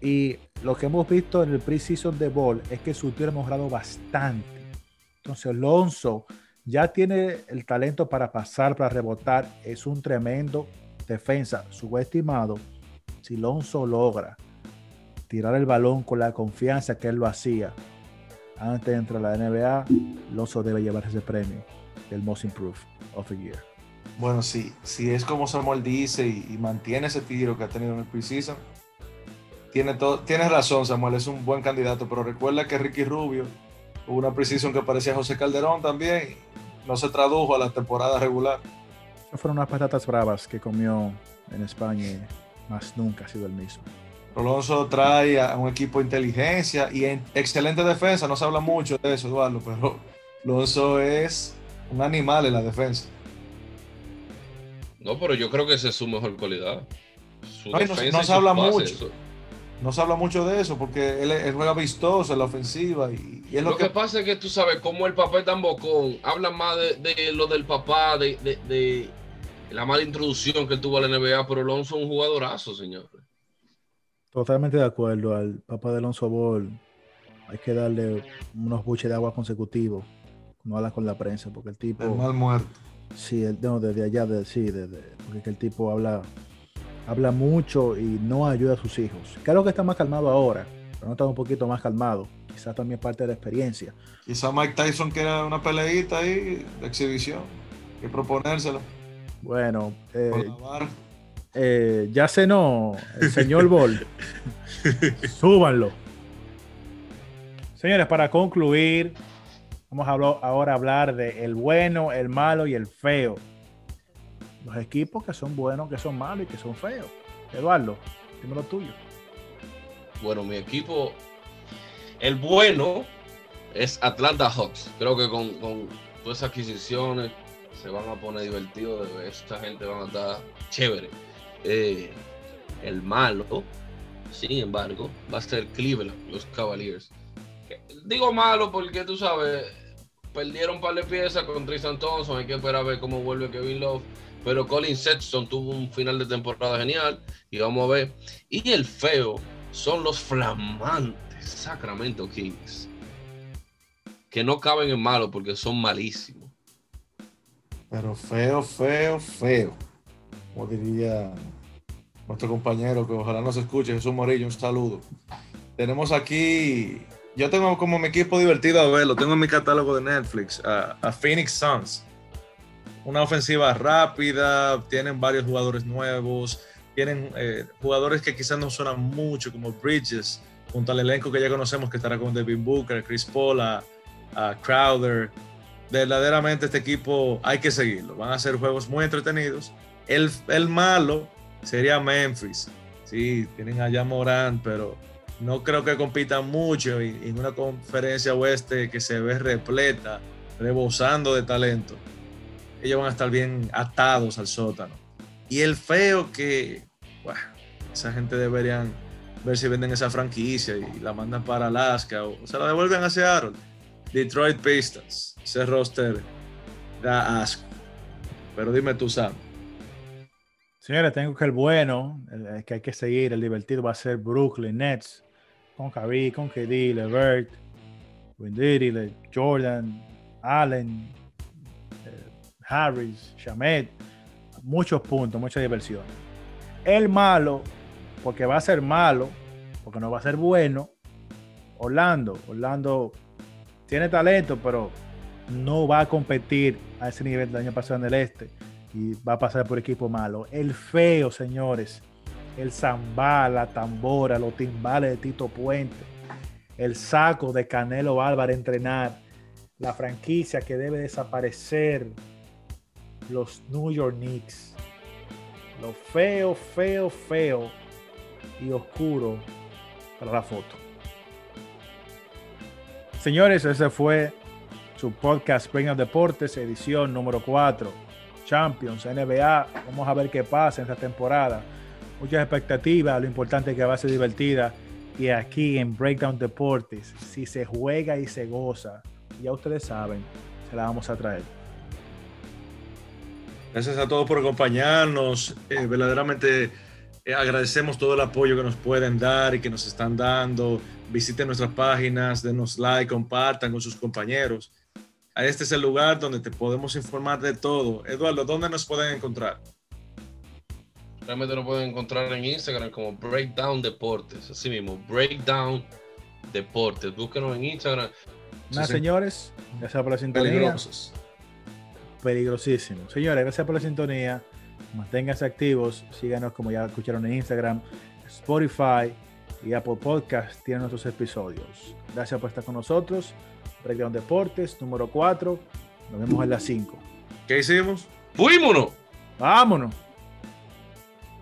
[0.01, 3.35] Y lo que hemos visto en el preseason de Ball es que su tiro ha
[3.35, 4.47] mejorado bastante.
[5.17, 6.27] Entonces, Lonzo
[6.65, 9.47] ya tiene el talento para pasar, para rebotar.
[9.65, 10.67] Es un tremendo
[11.07, 12.59] defensa subestimado.
[13.23, 14.37] Si Lonzo logra
[15.29, 17.73] tirar el balón con la confianza que él lo hacía
[18.59, 19.85] antes de entrar a la NBA,
[20.33, 21.65] Lonzo debe llevar ese premio
[22.11, 22.81] del Most Improved
[23.15, 23.63] of the Year.
[24.19, 28.01] Bueno, sí, si es como Samuel dice y, mantiene ese tiro que ha tenido en
[28.01, 28.57] el preseason,
[29.73, 33.45] tiene todo, tienes razón, Samuel, es un buen candidato, pero recuerda que Ricky Rubio
[34.07, 36.37] hubo una preseason que parecía José Calderón también,
[36.87, 38.59] no se tradujo a la temporada regular.
[39.35, 41.13] Fueron unas patatas bravas que comió
[41.53, 42.27] en España,
[42.71, 43.83] más nunca ha sido el mismo.
[44.35, 48.97] Alonso trae a un equipo de inteligencia y en excelente defensa, no se habla mucho
[48.97, 49.99] de eso, Eduardo, pero
[50.45, 51.55] Alonso es
[51.91, 53.09] un animal en la defensa.
[55.01, 56.83] No, pero yo creo que esa es su mejor cualidad.
[58.13, 59.11] no, se habla mucho.
[59.83, 63.11] No se habla mucho de eso porque él, juega vistoso en la ofensiva.
[63.11, 63.89] Y, lo, que...
[63.89, 66.19] pasa es que tú sabes cómo el papá es tan bocón.
[66.23, 69.09] Habla más de, lo del papá, de,
[69.71, 73.09] la mala introducción que él tuvo a la NBA, pero Alonso es un jugadorazo, señor.
[74.31, 75.35] Totalmente de acuerdo.
[75.35, 76.71] Al papá de Alonso Ball
[77.49, 80.05] hay que darle unos buches de agua consecutivos.
[80.63, 82.05] No habla con la prensa porque el tipo.
[82.05, 82.69] El mal muerto.
[83.15, 84.67] Sí, el, no, desde allá, de, sí,
[85.27, 86.23] porque el tipo habla,
[87.09, 89.37] habla mucho y no ayuda a sus hijos.
[89.43, 92.29] Claro que está más calmado ahora, pero no está un poquito más calmado.
[92.53, 93.95] Quizás también parte de la experiencia.
[94.25, 97.41] Quizás Mike Tyson quiera una peleita ahí de exhibición
[98.01, 98.81] y proponérselo.
[99.43, 100.51] Bueno, eh,
[101.55, 104.07] eh, ya cenó el señor Ball.
[105.29, 105.91] Súbanlo.
[107.77, 109.15] Señores, para concluir,
[109.91, 113.35] Vamos a hablar, ahora a hablar de el bueno, el malo y el feo.
[114.65, 117.07] Los equipos que son buenos, que son malos y que son feos.
[117.53, 117.97] Eduardo,
[118.41, 118.93] dime lo tuyo.
[120.23, 121.13] Bueno, mi equipo,
[122.21, 123.05] el bueno
[123.75, 124.89] es Atlanta Hawks.
[125.01, 125.59] Creo que con,
[126.23, 127.33] todas esas adquisiciones
[127.81, 129.09] se van a poner divertidos.
[129.25, 131.11] Esta gente va a estar chévere.
[131.65, 132.11] Eh,
[132.83, 133.63] el malo,
[134.33, 137.11] sin embargo, va a ser Cleveland, los Cavaliers.
[138.05, 139.65] Digo malo porque tú sabes,
[140.33, 142.39] perdieron un par de piezas con Tristan Thompson.
[142.39, 144.03] Hay que esperar a ver cómo vuelve Kevin Love.
[144.45, 147.23] Pero Colin Sexton tuvo un final de temporada genial.
[147.51, 148.13] Y vamos a ver.
[148.49, 149.37] Y el feo
[149.73, 152.89] son los flamantes Sacramento Kings.
[154.31, 156.40] Que no caben en malo porque son malísimos.
[157.91, 159.75] Pero feo, feo, feo.
[160.55, 161.33] Como diría
[162.27, 165.01] nuestro compañero que ojalá nos escuche, Jesús Morillo, un saludo.
[165.77, 167.01] Tenemos aquí
[167.37, 169.15] yo tengo como mi equipo divertido a verlo.
[169.15, 172.05] Tengo en mi catálogo de Netflix a, Phoenix Suns.
[173.05, 176.61] Una ofensiva rápida, tienen varios jugadores nuevos,
[176.95, 181.49] tienen eh, jugadores que quizás no suenan mucho, como Bridges, junto al elenco que ya
[181.49, 183.83] conocemos que estará con Devin Booker, Chris Paul, a,
[184.61, 185.31] Crowder.
[185.91, 188.17] Verdaderamente este equipo hay que seguirlo.
[188.17, 189.73] Van a ser juegos muy entretenidos.
[190.07, 191.29] El, el malo
[191.63, 192.69] sería Memphis.
[193.05, 194.97] Sí, tienen allá Morán, pero
[195.41, 200.21] no creo que compitan mucho y en una conferencia oeste que se ve repleta,
[200.59, 201.97] rebosando de talento.
[202.83, 204.95] Ellos van a estar bien atados al sótano.
[205.49, 206.85] Y el feo que,
[207.93, 208.93] esa gente deberían
[209.45, 213.11] ver si venden esa franquicia y la mandan para Alaska o se la devuelven a
[213.11, 213.53] Seattle.
[214.13, 216.21] Detroit Pistons, ese roster
[217.03, 217.65] da asco.
[218.57, 219.33] Pero dime tú, Sam.
[220.79, 224.17] Señores, tengo que el bueno, el, que hay que seguir, el divertido va a ser
[224.17, 225.25] Brooklyn Nets,
[225.77, 227.51] con Kyrie, con KD, LeVert,
[228.39, 230.05] Windiri, Jordan,
[230.43, 231.09] Allen,
[232.07, 232.31] eh,
[232.67, 233.91] Harris, Shamet,
[234.63, 236.03] muchos puntos, mucha diversión.
[236.85, 237.63] El malo,
[238.25, 239.29] porque va a ser malo,
[239.85, 240.91] porque no va a ser bueno,
[241.79, 242.39] Orlando.
[242.49, 243.13] Orlando
[243.91, 244.91] tiene talento, pero
[245.51, 248.49] no va a competir a ese nivel del año pasado en el este
[248.95, 250.47] y va a pasar por equipo malo.
[250.53, 252.01] El feo, señores.
[252.57, 255.97] El zambá, la tambora, los timbales de Tito Puente.
[256.79, 259.19] El saco de Canelo Álvarez entrenar.
[259.79, 262.07] La franquicia que debe desaparecer.
[263.29, 264.75] Los New York Knicks.
[265.83, 267.71] Lo feo, feo, feo
[268.61, 269.37] y oscuro
[270.21, 270.90] para la foto.
[273.21, 274.33] Señores, ese fue
[274.97, 277.93] su podcast of Deportes, edición número 4.
[278.47, 279.69] Champions, NBA.
[279.89, 281.63] Vamos a ver qué pasa en esta temporada.
[282.19, 284.73] Muchas expectativas, lo importante es que va a ser divertida.
[285.19, 289.03] Y aquí en Breakdown Deportes, si se juega y se goza,
[289.43, 290.25] ya ustedes saben,
[290.71, 291.43] se la vamos a traer.
[293.75, 295.55] Gracias a todos por acompañarnos.
[295.69, 296.71] Eh, verdaderamente
[297.27, 300.81] eh, agradecemos todo el apoyo que nos pueden dar y que nos están dando.
[301.11, 304.71] Visiten nuestras páginas, denos like, compartan con sus compañeros
[305.37, 308.05] este es el lugar donde te podemos informar de todo.
[308.07, 309.61] Eduardo, ¿dónde nos pueden encontrar?
[311.27, 315.85] Realmente nos pueden encontrar en Instagram como Breakdown Deportes, así mismo, Breakdown
[316.53, 317.15] Deportes.
[317.15, 318.11] Búsquenos en Instagram.
[318.71, 320.51] Nada, señores, gracias por la sintonía.
[320.51, 321.13] Peligrosos.
[322.23, 323.09] Peligrosísimo.
[323.09, 324.43] Señores, gracias por la sintonía.
[324.95, 326.05] Manténganse activos.
[326.11, 327.81] Síganos como ya escucharon en Instagram,
[328.27, 329.15] Spotify
[329.65, 330.63] y Apple Podcast.
[330.65, 331.95] Tienen nuestros episodios.
[332.15, 333.35] Gracias por estar con nosotros.
[333.85, 335.59] Breakdown Deportes, número 4.
[336.11, 336.99] Nos vemos en la 5.
[337.47, 338.07] ¿Qué hicimos?
[338.35, 338.91] ¡Fuímonos!
[339.39, 339.95] ¡Vámonos!